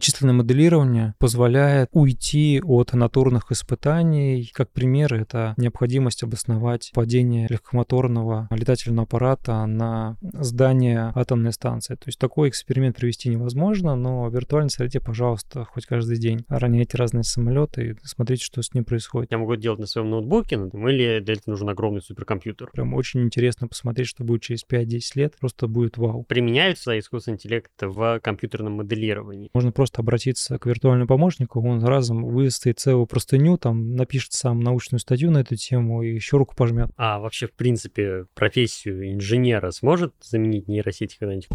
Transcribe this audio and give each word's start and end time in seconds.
Численное 0.00 0.32
моделирование 0.32 1.14
позволяет 1.18 1.90
уйти 1.92 2.62
от 2.64 2.94
натурных 2.94 3.52
испытаний. 3.52 4.50
Как 4.54 4.70
пример, 4.70 5.12
это 5.12 5.52
необходимость 5.58 6.22
обосновать 6.22 6.90
падение 6.94 7.46
легкомоторного 7.50 8.48
летательного 8.50 9.02
аппарата 9.02 9.66
на 9.66 10.16
здание 10.22 11.12
атомной 11.14 11.52
станции. 11.52 11.96
То 11.96 12.04
есть 12.06 12.18
такой 12.18 12.48
эксперимент 12.48 12.96
провести 12.96 13.28
невозможно, 13.28 13.94
но 13.94 14.24
в 14.24 14.34
виртуальной 14.34 14.70
среде, 14.70 15.00
пожалуйста, 15.00 15.66
хоть 15.66 15.84
каждый 15.84 16.16
день 16.16 16.46
роняйте 16.48 16.96
разные 16.96 17.24
самолеты 17.24 17.90
и 17.90 17.94
смотрите, 18.02 18.42
что 18.42 18.62
с 18.62 18.72
ним 18.72 18.84
происходит. 18.84 19.30
Я 19.30 19.36
могу 19.36 19.54
делать 19.56 19.80
на 19.80 19.86
своем 19.86 20.08
ноутбуке, 20.08 20.56
или 20.56 21.20
для 21.20 21.34
этого 21.34 21.50
нужен 21.50 21.68
огромный 21.68 22.00
суперкомпьютер. 22.00 22.70
Прям 22.72 22.94
очень 22.94 23.20
интересно 23.20 23.68
посмотреть, 23.68 24.08
что 24.08 24.24
будет 24.24 24.40
через 24.40 24.64
5-10 24.64 25.00
лет. 25.16 25.34
Просто 25.38 25.68
будет 25.68 25.98
вау. 25.98 26.24
Применяются 26.24 26.98
искусственный 26.98 27.34
интеллект 27.34 27.70
в 27.82 28.20
компьютерном 28.20 28.72
моделировании. 28.74 29.50
Можно 29.52 29.72
просто 29.72 29.89
обратиться 29.98 30.58
к 30.58 30.66
виртуальному 30.66 31.06
помощнику, 31.06 31.60
он 31.66 31.84
разом 31.84 32.24
выставит 32.24 32.78
целую 32.78 33.06
простыню, 33.06 33.58
там 33.58 33.96
напишет 33.96 34.32
сам 34.32 34.60
научную 34.60 35.00
статью 35.00 35.30
на 35.30 35.38
эту 35.38 35.56
тему 35.56 36.02
и 36.02 36.14
еще 36.14 36.36
руку 36.36 36.54
пожмет. 36.54 36.90
А 36.96 37.18
вообще, 37.18 37.46
в 37.46 37.52
принципе, 37.52 38.26
профессию 38.34 39.12
инженера 39.12 39.70
сможет 39.70 40.14
заменить 40.22 40.68
нейросеть 40.68 41.16
когда-нибудь? 41.18 41.48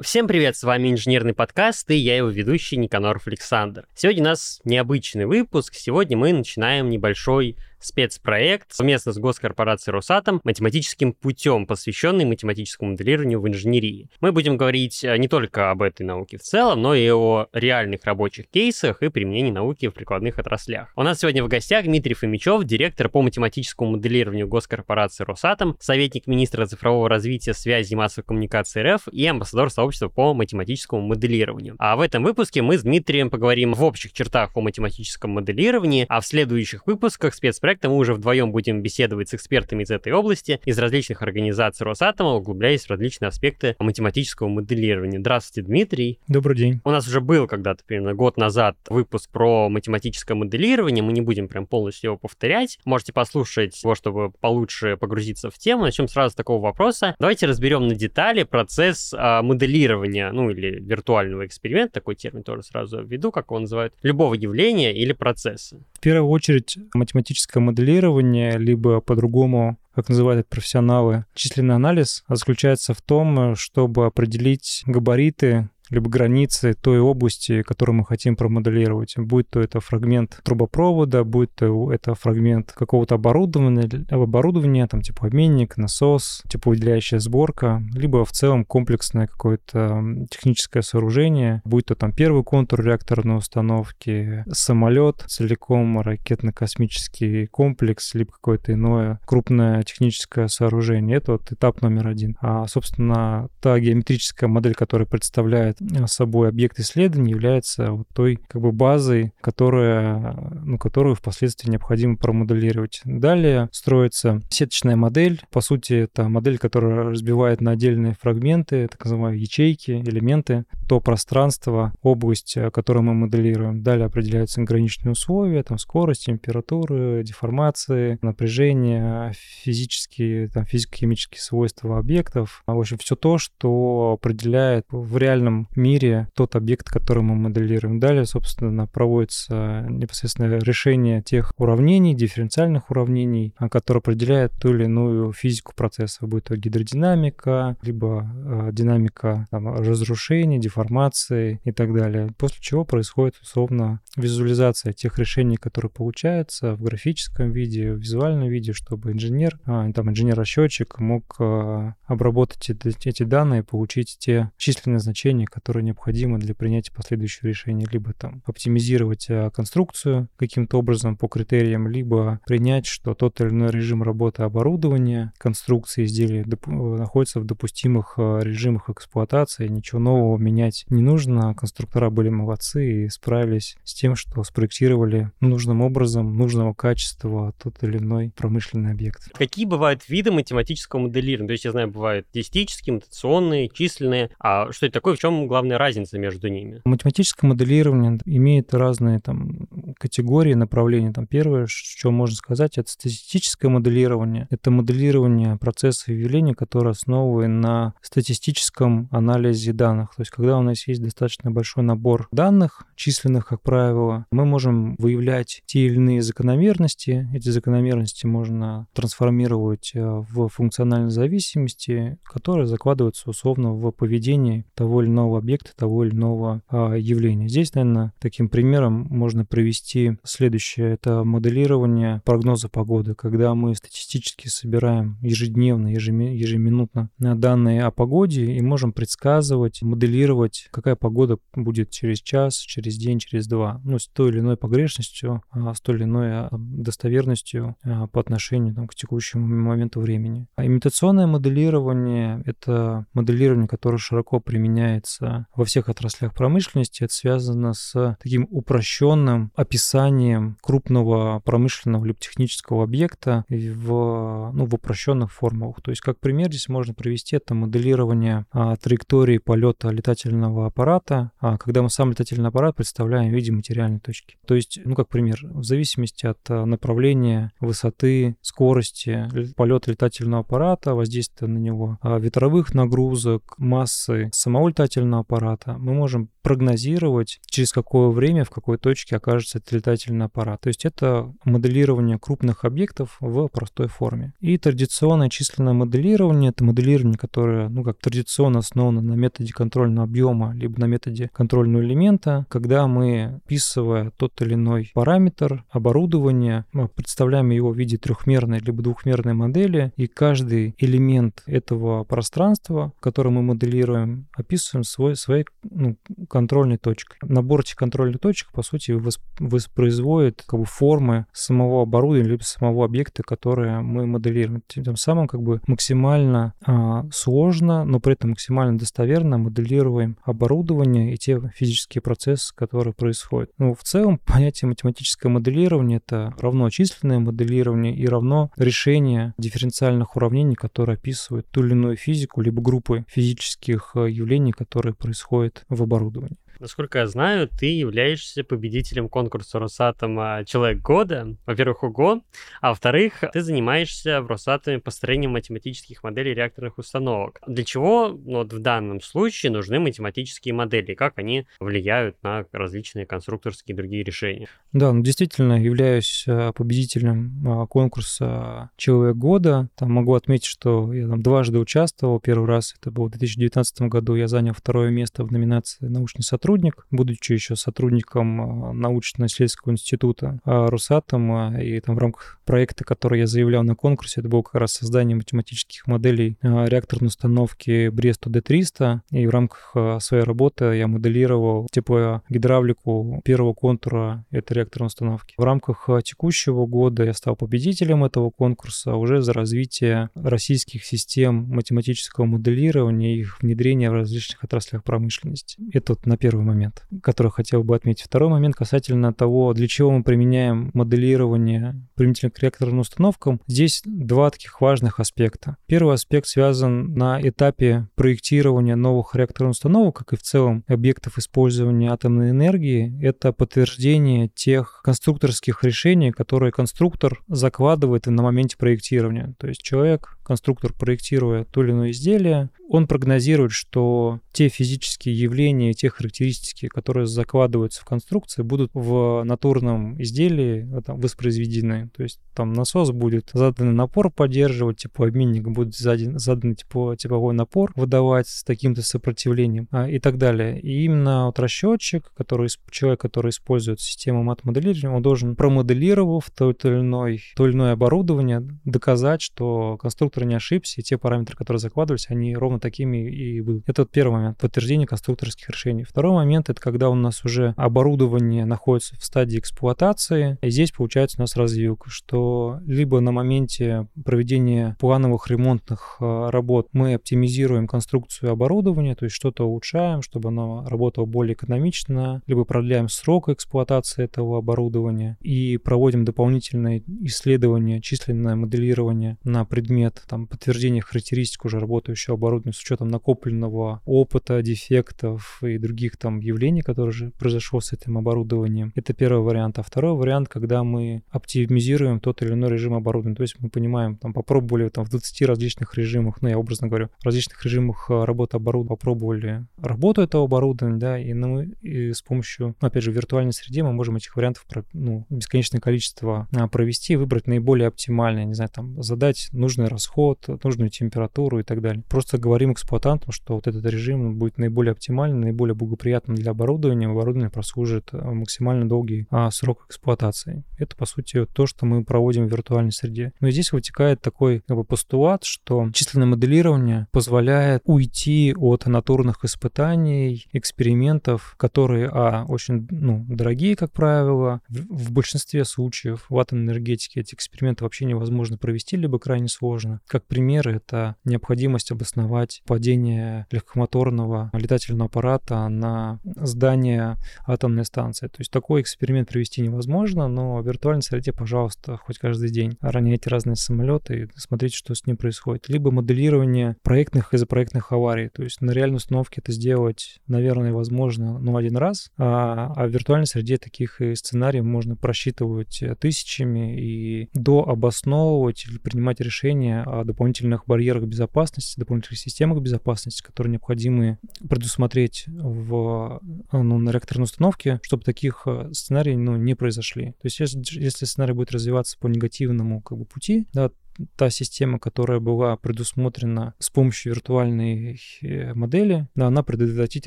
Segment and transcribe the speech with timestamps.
[0.00, 3.88] Всем привет, с вами инженерный подкаст, и я его ведущий Никаноров Александр.
[3.94, 11.12] Сегодня у нас необычный выпуск, сегодня мы начинаем небольшой спецпроект совместно с госкорпорацией Росатом математическим
[11.12, 14.10] путем, посвященный математическому моделированию в инженерии.
[14.20, 18.04] Мы будем говорить э, не только об этой науке в целом, но и о реальных
[18.04, 20.92] рабочих кейсах и применении науки в прикладных отраслях.
[20.96, 26.66] У нас сегодня в гостях Дмитрий Фомичев, директор по математическому моделированию госкорпорации Росатом, советник министра
[26.66, 31.76] цифрового развития, связи и массовой коммуникации РФ и амбассадор сообщества по математическому моделированию.
[31.78, 36.20] А в этом выпуске мы с Дмитрием поговорим в общих чертах о математическом моделировании, а
[36.20, 40.58] в следующих выпусках спецпроекта проекта мы уже вдвоем будем беседовать с экспертами из этой области,
[40.64, 45.18] из различных организаций Росатома, углубляясь в различные аспекты математического моделирования.
[45.18, 46.18] Здравствуйте, Дмитрий.
[46.28, 46.80] Добрый день.
[46.82, 51.04] У нас уже был когда-то, примерно год назад, выпуск про математическое моделирование.
[51.04, 52.78] Мы не будем прям полностью его повторять.
[52.86, 55.82] Можете послушать его, чтобы получше погрузиться в тему.
[55.82, 57.16] Начнем сразу с такого вопроса.
[57.18, 63.04] Давайте разберем на детали процесс а, моделирования, ну или виртуального эксперимента, такой термин тоже сразу
[63.04, 65.78] введу, как его называют, любого явления или процесса.
[65.92, 73.02] В первую очередь математическое математическое моделирование, либо по-другому как называют профессионалы, численный анализ заключается в
[73.02, 79.14] том, чтобы определить габариты либо границы той области, которую мы хотим промоделировать.
[79.16, 85.76] Будь то это фрагмент трубопровода, будь то это фрагмент какого-то оборудования, оборудования, там типа обменник,
[85.76, 92.44] насос, типа выделяющая сборка, либо в целом комплексное какое-то техническое сооружение, будь то там первый
[92.44, 101.18] контур реакторной установки, самолет, целиком ракетно-космический комплекс, либо какое-то иное крупное техническое сооружение.
[101.18, 102.36] Это вот этап номер один.
[102.40, 108.72] А, собственно, та геометрическая модель, которая представляет собой объект исследования является вот той как бы
[108.72, 110.34] базой, которая,
[110.64, 113.00] ну, которую впоследствии необходимо промоделировать.
[113.04, 115.40] Далее строится сеточная модель.
[115.50, 121.92] По сути, это модель, которая разбивает на отдельные фрагменты, так называемые ячейки, элементы, то пространство,
[122.02, 123.82] область, которую мы моделируем.
[123.82, 132.62] Далее определяются граничные условия, там скорость, температуры, деформации, напряжение, физические, там, физико-химические свойства объектов.
[132.66, 138.00] В общем, все то, что определяет в реальном мире тот объект, который мы моделируем.
[138.00, 145.32] Далее, собственно, проводится непосредственно решение тех уравнений, дифференциальных уравнений, а, которые определяют ту или иную
[145.32, 152.28] физику процесса, будь то гидродинамика, либо э, динамика там, разрушений, деформации и так далее.
[152.38, 158.72] После чего происходит, условно, визуализация тех решений, которые получаются в графическом виде, в визуальном виде,
[158.72, 165.46] чтобы инженер, а, там инженер-расчетчик мог а, обработать эти, эти данные, получить те численные значения,
[165.58, 171.88] которые необходимы для принятия последующего решения, либо там оптимизировать э, конструкцию каким-то образом по критериям,
[171.88, 178.14] либо принять, что тот или иной режим работы оборудования, конструкции изделия э, находится в допустимых
[178.18, 184.14] э, режимах эксплуатации, ничего нового менять не нужно, конструктора были молодцы и справились с тем,
[184.14, 189.28] что спроектировали нужным образом, нужного качества тот или иной промышленный объект.
[189.32, 191.48] Какие бывают виды математического моделирования?
[191.48, 194.30] То есть, я знаю, бывают десятические, мутационные, численные.
[194.38, 196.80] А что это такое, в чем главная разница между ними?
[196.84, 201.12] Математическое моделирование имеет разные там категории, направления.
[201.12, 204.46] Там первое, что можно сказать, это статистическое моделирование.
[204.50, 210.14] Это моделирование процесса и явления, которое основывается на статистическом анализе данных.
[210.16, 214.96] То есть, когда у нас есть достаточно большой набор данных, численных, как правило, мы можем
[214.96, 217.28] выявлять те или иные закономерности.
[217.32, 225.08] Эти закономерности можно трансформировать э, в функциональной зависимости, которые закладываются условно в поведении того или
[225.08, 227.48] иного объекта, того или иного а, явления.
[227.48, 230.92] Здесь, наверное, таким примером можно привести следующее.
[230.92, 238.92] Это моделирование прогноза погоды, когда мы статистически собираем ежедневно, ежеминутно данные о погоде и можем
[238.92, 243.80] предсказывать, моделировать, какая погода будет через час, через день, через два.
[243.84, 247.76] Ну, с той или иной погрешностью, а, с той или иной а, достоверностью
[248.12, 250.46] по отношению там, к текущему моменту времени.
[250.56, 257.04] А имитационное моделирование— это моделирование, которое широко применяется во всех отраслях промышленности.
[257.04, 265.32] Это связано с таким упрощенным описанием крупного промышленного либо технического объекта в, ну, в упрощенных
[265.32, 265.80] формулах.
[265.82, 271.56] То есть, как пример здесь можно привести это моделирование а, траектории полета летательного аппарата, а,
[271.58, 274.36] когда мы сам летательный аппарат представляем в виде материальной точки.
[274.46, 280.94] То есть, ну, как пример, в зависимости от а, направления, высоты, скорости полета летательного аппарата,
[280.94, 288.08] воздействия на него, а, ветровых нагрузок, массы самого летательного аппарата, мы можем прогнозировать, через какое
[288.08, 290.60] время, в какой точке окажется этот летательный аппарат.
[290.62, 294.32] То есть это моделирование крупных объектов в простой форме.
[294.40, 300.54] И традиционное численное моделирование— это моделирование, которое, ну, как традиционно основано на методе контрольного объема,
[300.54, 306.64] либо на методе контрольного элемента, когда мы, описывая тот или иной параметр оборудования,
[306.94, 313.42] представляем его в виде трехмерной либо двухмерной модели, и каждый элемент этого пространства, который мы
[313.42, 315.96] моделируем, описываем свой, своей ну,
[316.28, 317.18] контрольной точкой.
[317.22, 319.00] Набор этих контрольных точек, по сути,
[319.38, 324.62] воспроизводит как бы формы самого оборудования либо самого объекта, которое мы моделируем.
[324.66, 331.16] Тем самым как бы максимально а, сложно, но при этом максимально достоверно моделируем оборудование и
[331.16, 333.50] те физические процессы, которые происходят.
[333.58, 340.56] Ну, в целом, понятие математическое моделирование— это равно численное моделирование и равно решение дифференциальных уравнений,
[340.56, 346.38] которые описывают ту или иную физику, либо группы физических э, явлений, которые происходят в оборудовании.
[346.60, 351.36] Насколько я знаю, ты являешься победителем конкурса Росатома «Человек года».
[351.46, 352.22] Во-первых, ого.
[352.60, 357.40] А во-вторых, ты занимаешься в Росатоме построением математических моделей реакторных установок.
[357.46, 360.94] Для чего ну, вот в данном случае нужны математические модели?
[360.94, 364.48] Как они влияют на различные конструкторские и другие решения?
[364.72, 369.68] Да, ну, действительно, являюсь э, победителем а, конкурса «Человек года».
[369.76, 372.18] Там могу отметить, что я там дважды участвовал.
[372.18, 374.16] Первый раз это был в 2019 году.
[374.16, 380.40] Я занял второе место в номинации «Научный сотрудник» сотрудник, будучи еще сотрудником а, научно-исследовательского института
[380.44, 384.54] а, Росатома, и там в рамках проекта, который я заявлял на конкурсе, это было как
[384.54, 391.66] раз создание математических моделей реакторной установки Бресту Д-300, и в рамках своей работы я моделировал
[391.70, 395.34] теплогидравлику первого контура этой реакторной установки.
[395.36, 402.24] В рамках текущего года я стал победителем этого конкурса уже за развитие российских систем математического
[402.24, 405.58] моделирования и их внедрения в различных отраслях промышленности.
[405.74, 408.04] Это вот на первый первый момент, который хотел бы отметить.
[408.04, 413.40] Второй момент касательно того, для чего мы применяем моделирование применительно к реакторным установкам.
[413.46, 415.56] Здесь два таких важных аспекта.
[415.66, 421.90] Первый аспект связан на этапе проектирования новых реакторных установок, как и в целом объектов использования
[421.90, 422.96] атомной энергии.
[423.02, 429.34] Это подтверждение тех конструкторских решений, которые конструктор закладывает на моменте проектирования.
[429.38, 435.72] То есть человек конструктор, проектируя то или иное изделие, он прогнозирует, что те физические явления,
[435.72, 441.88] те характеристики, которые закладываются в конструкции, будут в натурном изделии э, там, воспроизведены.
[441.96, 447.72] То есть там насос будет заданный напор поддерживать, теплообменник будет задан, заданный тепло, тепловой напор
[447.74, 450.60] выдавать с таким-то сопротивлением а, и так далее.
[450.60, 456.80] И именно вот расчетчик, который, человек, который использует систему мат-моделирования, он должен, промоделировав то, или
[456.80, 461.60] иное, то или иное оборудование, доказать, что конструктор конструктор не ошибся, и те параметры, которые
[461.60, 463.68] закладывались, они ровно такими и будут.
[463.68, 465.84] Это вот первый момент, подтверждение конструкторских решений.
[465.84, 471.18] Второй момент— это когда у нас уже оборудование находится в стадии эксплуатации, и здесь получается
[471.18, 478.32] у нас развилка, что либо на моменте проведения плановых ремонтных э, работ мы оптимизируем конструкцию
[478.32, 484.38] оборудования, то есть что-то улучшаем, чтобы оно работало более экономично, либо продляем срок эксплуатации этого
[484.38, 492.52] оборудования и проводим дополнительные исследования, численное моделирование на предмет там, подтверждение характеристик уже работающего оборудования
[492.52, 498.72] с учетом накопленного опыта, дефектов и других там явлений, которые же произошло с этим оборудованием.
[498.74, 499.58] Это первый вариант.
[499.58, 503.16] А второй вариант, когда мы оптимизируем тот или иной режим оборудования.
[503.16, 506.88] То есть мы понимаем, там попробовали там в 20 различных режимах, ну я образно говорю,
[506.98, 512.02] в различных режимах э, работы оборудования попробовали работу этого оборудования, да, и, ну, и с
[512.02, 516.96] помощью, ну, опять же, виртуальной среды мы можем этих вариантов ну, бесконечное количество а, провести
[516.96, 521.82] выбрать наиболее оптимальные, не знаю, там, задать нужный расход расход, нужную температуру и так далее.
[521.88, 526.86] Просто говорим эксплуатантам, что вот этот режим будет наиболее оптимальным, наиболее благоприятным для оборудования.
[526.88, 530.44] Оборудование прослужит э, максимально долгий а, срок эксплуатации.
[530.58, 533.12] Это, по сути, то, что мы проводим в виртуальной среде.
[533.20, 540.26] Но здесь вытекает такой как бы, постулат, что численное моделирование позволяет уйти от натурных испытаний,
[540.32, 547.00] экспериментов, которые, а, очень ну, дорогие, как правило, в, в большинстве случаев в атомной энергетике
[547.00, 549.77] эти эксперименты вообще невозможно провести, либо крайне сложно.
[549.86, 558.08] Как пример, это необходимость обосновать падение легкомоторного летательного аппарата на здание атомной станции.
[558.08, 563.10] То есть такой эксперимент провести невозможно, но в виртуальной среде, пожалуйста, хоть каждый день роняйте
[563.10, 565.48] разные самолеты и смотрите, что с ним происходит.
[565.48, 568.08] Либо моделирование проектных и запроектных аварий.
[568.08, 572.70] То есть на реальной установке это сделать, наверное, возможно, ну, один раз, а, а в
[572.70, 580.84] виртуальной среде таких сценариев можно просчитывать тысячами и дообосновывать или принимать решения о дополнительных барьерах
[580.84, 583.98] безопасности, дополнительных системах безопасности, которые необходимы
[584.28, 586.00] предусмотреть в,
[586.32, 589.92] ну, на реакторной установке, чтобы таких э, сценариев ну, не произошли.
[589.92, 593.50] То есть если, если сценарий будет развиваться по негативному как бы, пути, да,
[593.96, 599.86] та система, которая была предусмотрена с помощью виртуальной э, модели, да, она предотвратит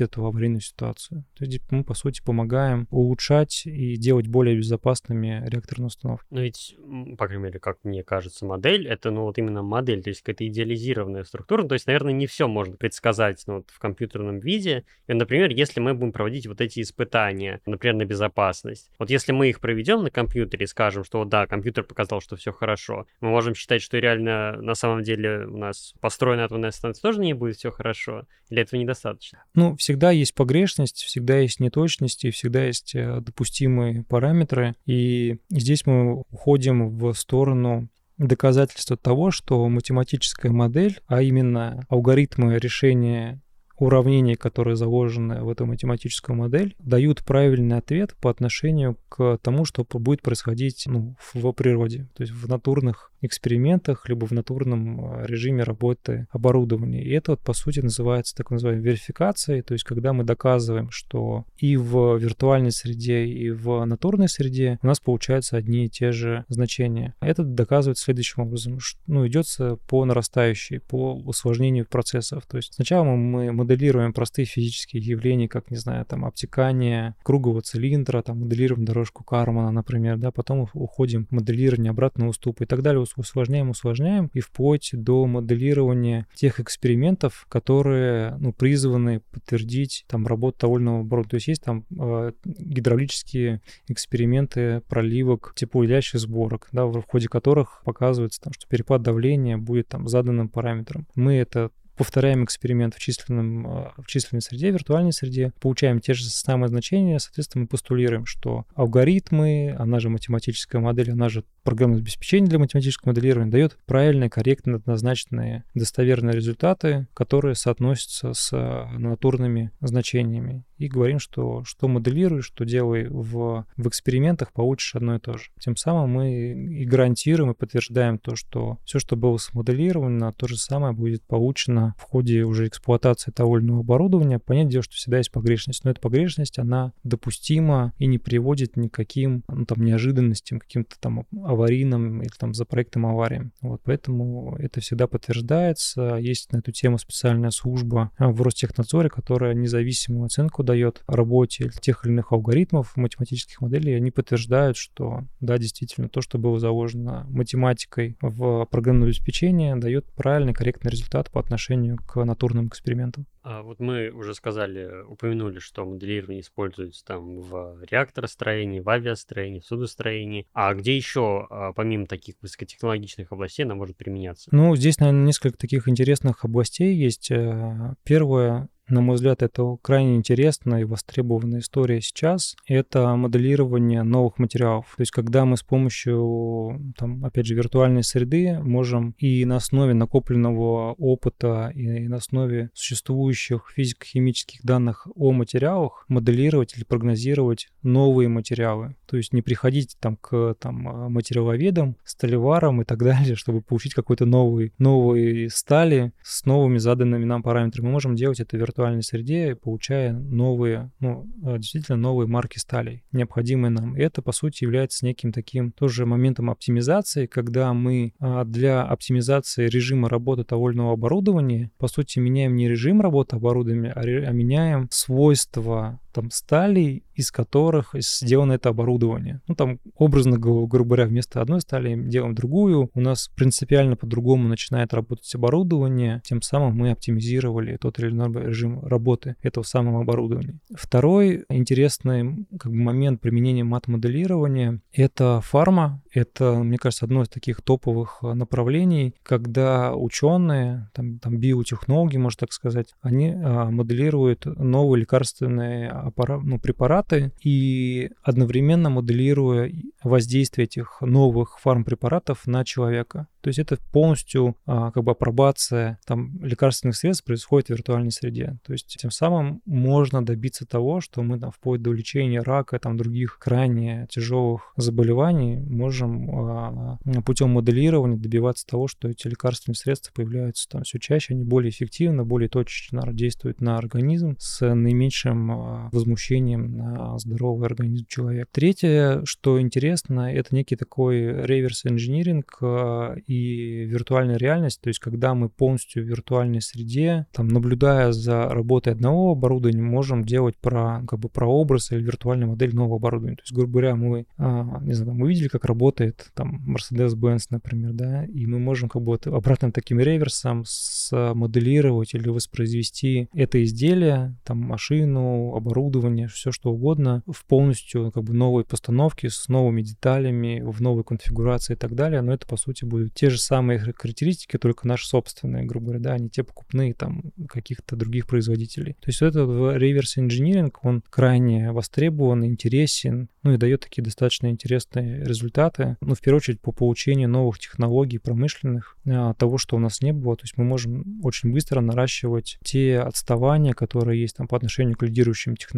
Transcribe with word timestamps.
эту 0.00 0.24
аварийную 0.24 0.60
ситуацию. 0.60 1.24
То 1.36 1.44
есть 1.44 1.60
мы, 1.70 1.84
по 1.84 1.94
сути, 1.94 2.22
помогаем 2.22 2.86
улучшать 2.90 3.62
и 3.66 3.96
делать 3.96 4.26
более 4.26 4.56
безопасными 4.56 5.42
реакторные 5.46 5.86
установки. 5.86 6.26
Но 6.30 6.40
ведь, 6.40 6.76
по 7.18 7.26
крайней 7.26 7.44
мере, 7.44 7.58
как 7.58 7.78
мне 7.84 8.02
кажется, 8.02 8.46
модель— 8.46 8.86
это, 8.88 9.10
ну, 9.10 9.22
вот 9.22 9.38
именно 9.38 9.62
модель, 9.62 10.02
то 10.02 10.10
есть 10.10 10.22
какая-то 10.22 10.46
идеализированная 10.46 11.24
структура. 11.24 11.66
То 11.66 11.74
есть, 11.74 11.86
наверное, 11.86 12.12
не 12.12 12.26
все 12.26 12.48
можно 12.48 12.76
предсказать 12.76 13.42
ну, 13.46 13.56
вот, 13.56 13.70
в 13.70 13.78
компьютерном 13.78 14.40
виде. 14.40 14.84
И, 15.06 15.12
например, 15.12 15.50
если 15.50 15.80
мы 15.80 15.94
будем 15.94 16.12
проводить 16.12 16.46
вот 16.46 16.60
эти 16.60 16.80
испытания, 16.80 17.60
например, 17.66 17.96
на 17.96 18.04
безопасность. 18.04 18.90
Вот 18.98 19.10
если 19.10 19.32
мы 19.32 19.48
их 19.48 19.60
проведем 19.60 20.02
на 20.02 20.10
компьютере 20.10 20.64
и 20.64 20.66
скажем, 20.66 21.04
что 21.04 21.24
да, 21.24 21.46
компьютер 21.46 21.84
показал, 21.84 22.20
что 22.20 22.36
все 22.36 22.52
хорошо, 22.52 23.06
мы 23.20 23.30
можем 23.30 23.54
считать, 23.54 23.81
сказать, 23.82 23.84
что 23.84 23.98
реально 23.98 24.60
на 24.60 24.74
самом 24.74 25.02
деле 25.02 25.46
у 25.46 25.56
нас 25.56 25.94
построена 26.00 26.44
атомная 26.44 26.70
станция 26.70 27.02
тоже 27.02 27.20
не 27.20 27.34
будет 27.34 27.56
все 27.56 27.70
хорошо? 27.70 28.26
Или 28.48 28.62
этого 28.62 28.80
недостаточно? 28.80 29.44
Ну, 29.54 29.76
всегда 29.76 30.10
есть 30.10 30.34
погрешность, 30.34 31.02
всегда 31.02 31.38
есть 31.38 31.60
неточности, 31.60 32.30
всегда 32.30 32.64
есть 32.64 32.94
э, 32.94 33.20
допустимые 33.20 34.04
параметры. 34.04 34.74
И 34.86 35.38
здесь 35.50 35.86
мы 35.86 36.20
уходим 36.30 36.96
в 36.96 37.12
сторону 37.14 37.88
доказательства 38.18 38.96
того, 38.96 39.30
что 39.30 39.68
математическая 39.68 40.52
модель, 40.52 41.00
а 41.06 41.22
именно 41.22 41.84
алгоритмы 41.88 42.58
решения 42.58 43.40
уравнений, 43.78 44.36
которые 44.36 44.76
заложены 44.76 45.42
в 45.42 45.48
эту 45.48 45.66
математическую 45.66 46.36
модель, 46.36 46.76
дают 46.78 47.24
правильный 47.24 47.78
ответ 47.78 48.14
по 48.20 48.30
отношению 48.30 48.96
к 49.08 49.38
тому, 49.42 49.64
что 49.64 49.84
будет 49.84 50.22
происходить 50.22 50.84
ну, 50.86 51.16
в 51.32 51.52
природе, 51.52 52.08
то 52.14 52.22
есть 52.22 52.32
в 52.32 52.48
натурных 52.48 53.11
экспериментах, 53.22 54.08
либо 54.08 54.26
в 54.26 54.32
натурном 54.32 55.00
а, 55.00 55.22
режиме 55.24 55.62
работы 55.62 56.26
оборудования. 56.30 57.02
И 57.02 57.10
это 57.10 57.32
вот, 57.32 57.40
по 57.40 57.52
сути, 57.52 57.80
называется 57.80 58.34
так 58.36 58.50
называемой 58.50 58.84
верификацией, 58.84 59.62
то 59.62 59.74
есть 59.74 59.84
когда 59.84 60.12
мы 60.12 60.24
доказываем, 60.24 60.90
что 60.90 61.44
и 61.56 61.76
в 61.76 62.16
виртуальной 62.16 62.72
среде, 62.72 63.24
и 63.24 63.50
в 63.50 63.84
натурной 63.84 64.28
среде 64.28 64.78
у 64.82 64.86
нас 64.86 65.00
получаются 65.00 65.56
одни 65.56 65.86
и 65.86 65.88
те 65.88 66.12
же 66.12 66.44
значения. 66.48 67.14
Это 67.20 67.44
доказывается 67.44 68.04
следующим 68.04 68.42
образом. 68.42 68.78
Ну, 69.06 69.26
идется 69.26 69.76
по 69.88 70.04
нарастающей, 70.04 70.80
по 70.80 71.14
усложнению 71.14 71.86
процессов. 71.86 72.44
То 72.46 72.56
есть 72.56 72.74
сначала 72.74 73.04
мы 73.04 73.52
моделируем 73.52 74.12
простые 74.12 74.46
физические 74.46 75.02
явления, 75.02 75.48
как, 75.48 75.70
не 75.70 75.76
знаю, 75.76 76.04
там, 76.04 76.24
обтекание 76.24 77.14
кругового 77.22 77.62
цилиндра, 77.62 78.22
там, 78.22 78.40
моделируем 78.40 78.84
дорожку 78.84 79.24
Кармана, 79.24 79.70
например, 79.70 80.18
да, 80.18 80.30
потом 80.30 80.68
уходим 80.72 81.26
в 81.26 81.32
моделирование 81.32 81.90
обратного 81.90 82.30
уступа 82.30 82.64
и 82.64 82.66
так 82.66 82.82
далее, 82.82 83.00
усложняем, 83.16 83.70
усложняем, 83.70 84.30
и 84.34 84.40
вплоть 84.40 84.90
до 84.92 85.26
моделирования 85.26 86.26
тех 86.34 86.60
экспериментов, 86.60 87.46
которые 87.48 88.36
ну, 88.38 88.52
призваны 88.52 89.20
подтвердить 89.30 90.04
там 90.08 90.26
работу 90.26 90.58
довольного 90.60 91.00
оборота. 91.00 91.30
То 91.30 91.36
есть 91.36 91.48
есть 91.48 91.62
там 91.62 91.84
э, 91.98 92.32
гидравлические 92.44 93.60
эксперименты 93.88 94.82
проливок 94.88 95.52
теплоуделяющих 95.56 96.20
сборок, 96.20 96.68
да, 96.72 96.86
в 96.86 97.02
ходе 97.02 97.28
которых 97.28 97.82
показывается, 97.84 98.40
там, 98.40 98.52
что 98.52 98.66
перепад 98.68 99.02
давления 99.02 99.56
будет 99.58 99.88
там 99.88 100.08
заданным 100.08 100.48
параметром. 100.48 101.06
Мы 101.14 101.34
это 101.34 101.70
повторяем 101.96 102.44
эксперимент 102.44 102.94
в, 102.94 102.98
численном, 102.98 103.66
а, 103.66 103.92
в 103.96 104.06
численной 104.06 104.40
среде, 104.42 104.70
в 104.70 104.74
виртуальной 104.74 105.12
среде, 105.12 105.52
получаем 105.60 106.00
те 106.00 106.14
же 106.14 106.24
самые 106.24 106.68
значения, 106.68 107.18
соответственно, 107.18 107.62
мы 107.62 107.68
постулируем, 107.68 108.26
что 108.26 108.64
алгоритмы, 108.74 109.74
она 109.78 110.00
же 110.00 110.08
математическая 110.08 110.80
модель, 110.80 111.12
она 111.12 111.28
же 111.28 111.44
программное 111.62 112.00
обеспечение 112.00 112.48
для 112.48 112.58
математического 112.58 113.10
моделирования 113.10 113.50
дает 113.50 113.78
правильные, 113.86 114.30
корректно 114.30 114.76
однозначные, 114.76 115.64
достоверные 115.74 116.34
результаты, 116.34 117.06
которые 117.14 117.54
соотносятся 117.54 118.32
с 118.34 118.50
а, 118.52 118.88
натурными 118.98 119.70
значениями. 119.80 120.64
И 120.78 120.88
говорим, 120.88 121.20
что 121.20 121.62
что 121.64 121.86
моделируешь, 121.86 122.46
что 122.46 122.64
делай 122.64 123.06
в, 123.08 123.66
в 123.76 123.88
экспериментах, 123.88 124.52
получишь 124.52 124.96
одно 124.96 125.14
и 125.14 125.20
то 125.20 125.38
же. 125.38 125.50
Тем 125.60 125.76
самым 125.76 126.10
мы 126.10 126.32
и 126.32 126.84
гарантируем, 126.84 127.52
и 127.52 127.54
подтверждаем 127.54 128.18
то, 128.18 128.34
что 128.34 128.78
все, 128.84 128.98
что 128.98 129.14
было 129.14 129.36
смоделировано, 129.36 130.32
то 130.32 130.48
же 130.48 130.56
самое 130.56 130.92
будет 130.92 131.22
получено 131.22 131.94
в 131.98 132.02
ходе 132.02 132.42
уже 132.42 132.66
эксплуатации 132.66 133.30
того 133.30 133.58
или 133.58 133.64
иного 133.64 133.80
оборудования. 133.80 134.40
Понятное 134.40 134.72
дело, 134.72 134.82
что 134.82 134.94
всегда 134.94 135.18
есть 135.18 135.30
погрешность, 135.30 135.84
но 135.84 135.92
эта 135.92 136.00
погрешность, 136.00 136.58
она 136.58 136.92
допустима 137.04 137.92
и 137.98 138.06
не 138.06 138.18
приводит 138.18 138.76
никаким 138.76 139.44
ну, 139.48 139.64
там, 139.66 139.84
неожиданностям, 139.84 140.58
каким-то 140.58 140.96
там 140.98 141.26
аварийным 141.52 142.22
или 142.22 142.30
там 142.38 142.54
за 142.54 142.64
проектом 142.64 143.06
авариям. 143.06 143.52
Вот, 143.60 143.80
поэтому 143.84 144.56
это 144.58 144.80
всегда 144.80 145.06
подтверждается. 145.06 146.16
Есть 146.16 146.52
на 146.52 146.58
эту 146.58 146.72
тему 146.72 146.98
специальная 146.98 147.50
служба 147.50 148.10
в 148.18 148.42
Ростехнадзоре, 148.42 149.08
которая 149.08 149.54
независимую 149.54 150.26
оценку 150.26 150.62
дает 150.62 151.02
работе 151.06 151.70
тех 151.80 152.04
или 152.04 152.12
иных 152.12 152.32
алгоритмов, 152.32 152.96
математических 152.96 153.60
моделей. 153.60 153.94
Они 153.94 154.10
подтверждают, 154.10 154.76
что 154.76 155.24
да, 155.40 155.58
действительно, 155.58 156.08
то, 156.08 156.20
что 156.20 156.38
было 156.38 156.58
заложено 156.58 157.26
математикой 157.28 158.16
в 158.20 158.66
программное 158.66 159.08
обеспечение, 159.08 159.76
дает 159.76 160.06
правильный, 160.12 160.54
корректный 160.54 160.90
результат 160.90 161.30
по 161.30 161.40
отношению 161.40 161.98
к 161.98 162.22
натурным 162.24 162.68
экспериментам. 162.68 163.26
А 163.42 163.62
вот 163.62 163.80
мы 163.80 164.10
уже 164.10 164.34
сказали, 164.34 165.02
упомянули, 165.04 165.58
что 165.58 165.84
моделирование 165.84 166.42
используется 166.42 167.04
там 167.04 167.40
в 167.40 167.82
реакторостроении, 167.90 168.80
в 168.80 168.88
авиастроении, 168.88 169.60
в 169.60 169.66
судостроении. 169.66 170.46
А 170.52 170.74
где 170.74 170.96
еще, 170.96 171.46
а, 171.50 171.72
помимо 171.72 172.06
таких 172.06 172.36
высокотехнологичных 172.40 173.32
областей, 173.32 173.64
она 173.64 173.74
может 173.74 173.96
применяться? 173.96 174.48
Ну, 174.52 174.76
здесь, 174.76 174.98
наверное, 174.98 175.26
несколько 175.26 175.58
таких 175.58 175.88
интересных 175.88 176.44
областей 176.44 176.94
есть. 176.94 177.30
Э, 177.30 177.94
первое 178.04 178.68
на 178.92 179.00
мой 179.00 179.16
взгляд, 179.16 179.42
это 179.42 179.76
крайне 179.80 180.16
интересная 180.16 180.82
и 180.82 180.84
востребованная 180.84 181.60
история 181.60 182.00
сейчас. 182.00 182.54
Это 182.66 183.16
моделирование 183.16 184.02
новых 184.02 184.38
материалов. 184.38 184.92
То 184.96 185.00
есть, 185.00 185.12
когда 185.12 185.44
мы 185.44 185.56
с 185.56 185.62
помощью, 185.62 186.92
там, 186.96 187.24
опять 187.24 187.46
же, 187.46 187.54
виртуальной 187.54 188.04
среды 188.04 188.58
можем 188.62 189.14
и 189.18 189.44
на 189.44 189.56
основе 189.56 189.94
накопленного 189.94 190.92
опыта, 190.92 191.72
и 191.74 192.06
на 192.06 192.16
основе 192.16 192.70
существующих 192.74 193.72
физико-химических 193.74 194.62
данных 194.62 195.08
о 195.14 195.32
материалах 195.32 196.04
моделировать 196.08 196.76
или 196.76 196.84
прогнозировать 196.84 197.68
новые 197.82 198.28
материалы. 198.28 198.96
То 199.06 199.16
есть 199.16 199.32
не 199.32 199.42
приходить 199.42 199.96
там 200.00 200.16
к 200.16 200.54
там, 200.60 200.74
материаловедам, 201.10 201.96
сталеварам 202.04 202.82
и 202.82 202.84
так 202.84 202.98
далее, 202.98 203.36
чтобы 203.36 203.62
получить 203.62 203.94
какой-то 203.94 204.26
новый, 204.26 204.74
новый 204.78 205.48
стали 205.48 206.12
с 206.22 206.44
новыми 206.44 206.78
заданными 206.78 207.24
нам 207.24 207.42
параметрами. 207.42 207.86
Мы 207.86 207.92
можем 207.92 208.14
делать 208.14 208.40
это 208.40 208.56
виртуально 208.56 208.81
виртуальной 208.82 209.02
среде, 209.02 209.54
получая 209.54 210.12
новые, 210.12 210.90
ну, 211.00 211.26
э, 211.44 211.58
действительно 211.58 211.96
новые 211.96 212.26
марки 212.26 212.58
сталей, 212.58 213.04
необходимые 213.12 213.70
нам. 213.70 213.96
И 213.96 214.00
это, 214.00 214.22
по 214.22 214.32
сути, 214.32 214.64
является 214.64 215.04
неким 215.04 215.32
таким 215.32 215.72
тоже 215.72 216.04
моментом 216.06 216.50
оптимизации, 216.50 217.26
когда 217.26 217.72
мы 217.72 218.12
а, 218.18 218.44
для 218.44 218.82
оптимизации 218.82 219.68
режима 219.68 220.08
работы 220.08 220.44
того 220.44 220.70
или 220.70 220.76
иного 220.76 220.94
оборудования, 220.94 221.70
по 221.78 221.88
сути, 221.88 222.18
меняем 222.18 222.56
не 222.56 222.68
режим 222.68 223.00
работы 223.00 223.36
оборудования, 223.36 223.92
а, 223.92 224.00
а 224.00 224.32
меняем 224.32 224.88
свойства 224.90 226.00
там 226.12 226.30
стали, 226.30 227.04
из 227.14 227.30
которых 227.30 227.94
сделано 227.98 228.52
это 228.52 228.70
оборудование. 228.70 229.40
Ну, 229.46 229.54
там, 229.54 229.78
образно 229.96 230.38
грубо 230.38 230.84
говоря, 230.84 231.06
вместо 231.06 231.40
одной 231.40 231.60
стали 231.60 231.94
делаем 231.96 232.34
другую. 232.34 232.90
У 232.94 233.00
нас 233.00 233.28
принципиально 233.34 233.96
по-другому 233.96 234.48
начинает 234.48 234.92
работать 234.94 235.34
оборудование. 235.34 236.20
Тем 236.24 236.42
самым 236.42 236.76
мы 236.76 236.90
оптимизировали 236.90 237.76
тот 237.76 237.98
или 237.98 238.10
иной 238.10 238.32
режим 238.46 238.84
работы 238.84 239.36
этого 239.42 239.64
самого 239.64 240.02
оборудования. 240.02 240.58
Второй 240.74 241.44
интересный 241.48 242.46
как 242.58 242.72
бы, 242.72 242.78
момент 242.78 243.20
применения 243.20 243.64
мат-моделирования— 243.64 244.80
это 244.92 245.40
фарма. 245.42 246.02
Это, 246.12 246.54
мне 246.54 246.78
кажется, 246.78 247.06
одно 247.06 247.22
из 247.22 247.28
таких 247.28 247.62
топовых 247.62 248.18
а, 248.22 248.34
направлений, 248.34 249.14
когда 249.22 249.94
ученые, 249.94 250.90
там, 250.94 251.18
там 251.18 251.38
биотехнологи, 251.38 252.16
можно 252.16 252.40
так 252.40 252.52
сказать, 252.52 252.94
они 253.00 253.32
а, 253.34 253.70
моделируют 253.70 254.44
новые 254.46 255.00
лекарственные 255.00 255.88
аппарат, 256.02 256.42
ну, 256.42 256.58
препараты 256.58 257.32
и 257.42 258.10
одновременно 258.22 258.90
моделируя 258.90 259.70
воздействие 260.02 260.64
этих 260.64 261.00
новых 261.00 261.58
фармпрепаратов 261.60 262.46
на 262.46 262.64
человека. 262.64 263.28
То 263.42 263.48
есть 263.48 263.58
это 263.58 263.76
полностью 263.92 264.56
а, 264.66 264.92
как 264.92 265.02
бы 265.02 265.12
апробация 265.12 265.98
там, 266.06 266.42
лекарственных 266.44 266.96
средств 266.96 267.24
происходит 267.24 267.66
в 267.66 267.70
виртуальной 267.70 268.12
среде. 268.12 268.58
То 268.64 268.72
есть 268.72 268.96
тем 268.98 269.10
самым 269.10 269.60
можно 269.66 270.24
добиться 270.24 270.64
того, 270.64 271.00
что 271.00 271.22
мы 271.22 271.40
там, 271.40 271.50
вплоть 271.50 271.82
до 271.82 271.92
лечения 271.92 272.40
рака, 272.40 272.78
там, 272.78 272.96
других 272.96 273.38
крайне 273.38 274.06
тяжелых 274.10 274.72
заболеваний 274.76 275.56
можем 275.56 276.30
а, 276.30 276.98
путем 277.26 277.50
моделирования 277.50 278.16
добиваться 278.16 278.64
того, 278.64 278.86
что 278.86 279.08
эти 279.08 279.26
лекарственные 279.26 279.76
средства 279.76 280.12
появляются 280.14 280.68
там 280.68 280.84
все 280.84 280.98
чаще, 281.00 281.34
они 281.34 281.44
более 281.44 281.70
эффективно, 281.70 282.24
более 282.24 282.48
точечно 282.48 283.12
действуют 283.12 283.60
на 283.60 283.76
организм 283.76 284.36
с 284.38 284.64
наименьшим 284.72 285.50
а, 285.50 285.90
возмущением 285.92 286.76
на 286.76 287.18
здоровый 287.18 287.66
организм 287.66 288.06
человека. 288.08 288.48
Третье, 288.52 289.22
что 289.24 289.60
интересно, 289.60 290.32
это 290.32 290.54
некий 290.54 290.76
такой 290.76 291.46
реверс-инжиниринг 291.46 292.58
а, 292.60 293.14
и 293.26 293.84
виртуальная 293.84 294.36
реальность, 294.36 294.80
то 294.80 294.88
есть 294.88 295.00
когда 295.00 295.34
мы 295.34 295.48
полностью 295.48 296.02
в 296.02 296.06
виртуальной 296.06 296.60
среде, 296.60 297.26
там, 297.32 297.48
наблюдая 297.48 298.12
за 298.12 298.48
работой 298.48 298.92
одного 298.92 299.32
оборудования, 299.32 299.82
можем 299.82 300.24
делать 300.24 300.56
про, 300.56 301.02
как 301.06 301.18
бы, 301.18 301.28
про 301.28 301.46
образ 301.46 301.92
или 301.92 302.02
виртуальную 302.02 302.50
модель 302.50 302.74
нового 302.74 302.96
оборудования. 302.96 303.36
То 303.36 303.42
есть, 303.42 303.52
грубо 303.52 303.72
говоря, 303.72 303.96
мы, 303.96 304.26
а, 304.38 304.80
не 304.82 304.94
знаю, 304.94 305.14
мы 305.14 305.28
видели, 305.28 305.48
как 305.48 305.64
работает 305.64 306.30
там 306.34 306.62
Mercedes-Benz, 306.66 307.46
например, 307.50 307.92
да, 307.92 308.24
и 308.24 308.46
мы 308.46 308.58
можем 308.58 308.88
как 308.88 309.02
бы 309.02 309.12
вот 309.12 309.26
обратным 309.26 309.72
таким 309.72 310.00
реверсом 310.00 310.64
смоделировать 310.66 312.14
или 312.14 312.28
воспроизвести 312.28 313.28
это 313.34 313.62
изделие, 313.62 314.36
там, 314.44 314.58
машину, 314.58 315.54
оборудование, 315.54 315.81
все 316.28 316.52
что 316.52 316.70
угодно 316.70 317.22
в 317.26 317.44
полностью 317.46 318.10
как 318.12 318.24
бы 318.24 318.34
новой 318.34 318.64
постановке 318.64 319.30
с 319.30 319.48
новыми 319.48 319.82
деталями, 319.82 320.62
в 320.64 320.80
новой 320.80 321.04
конфигурации 321.04 321.74
и 321.74 321.76
так 321.76 321.94
далее, 321.94 322.20
но 322.22 322.32
это, 322.32 322.46
по 322.46 322.56
сути, 322.56 322.84
будет 322.84 323.14
те 323.14 323.30
же 323.30 323.38
самые 323.38 323.78
характеристики, 323.78 324.58
только 324.58 324.86
наши 324.86 325.06
собственные, 325.06 325.64
грубо 325.64 325.86
говоря, 325.86 326.00
да, 326.00 326.12
а 326.14 326.18
не 326.18 326.28
те 326.28 326.42
покупные 326.42 326.94
там 326.94 327.22
каких-то 327.48 327.96
других 327.96 328.26
производителей. 328.26 328.94
То 328.94 329.08
есть 329.08 329.22
этот 329.22 329.76
реверс 329.76 330.18
инжиниринг, 330.18 330.84
он 330.84 331.02
крайне 331.10 331.72
востребован, 331.72 332.44
интересен, 332.44 333.28
ну 333.42 333.52
и 333.52 333.56
дает 333.56 333.80
такие 333.80 334.02
достаточно 334.02 334.48
интересные 334.48 335.24
результаты, 335.24 335.96
ну, 336.00 336.14
в 336.14 336.20
первую 336.20 336.38
очередь, 336.38 336.60
по 336.60 336.72
получению 336.72 337.28
новых 337.28 337.58
технологий 337.58 338.18
промышленных, 338.18 338.96
а, 339.06 339.34
того, 339.34 339.58
что 339.58 339.76
у 339.76 339.78
нас 339.78 340.00
не 340.00 340.12
было. 340.12 340.36
То 340.36 340.44
есть 340.44 340.56
мы 340.56 340.64
можем 340.64 341.20
очень 341.22 341.52
быстро 341.52 341.80
наращивать 341.80 342.58
те 342.64 343.00
отставания, 343.00 343.72
которые 343.72 344.20
есть 344.20 344.36
там 344.36 344.46
по 344.46 344.56
отношению 344.56 344.96
к 344.96 345.02
лидирующим 345.02 345.56
технологиям, 345.56 345.71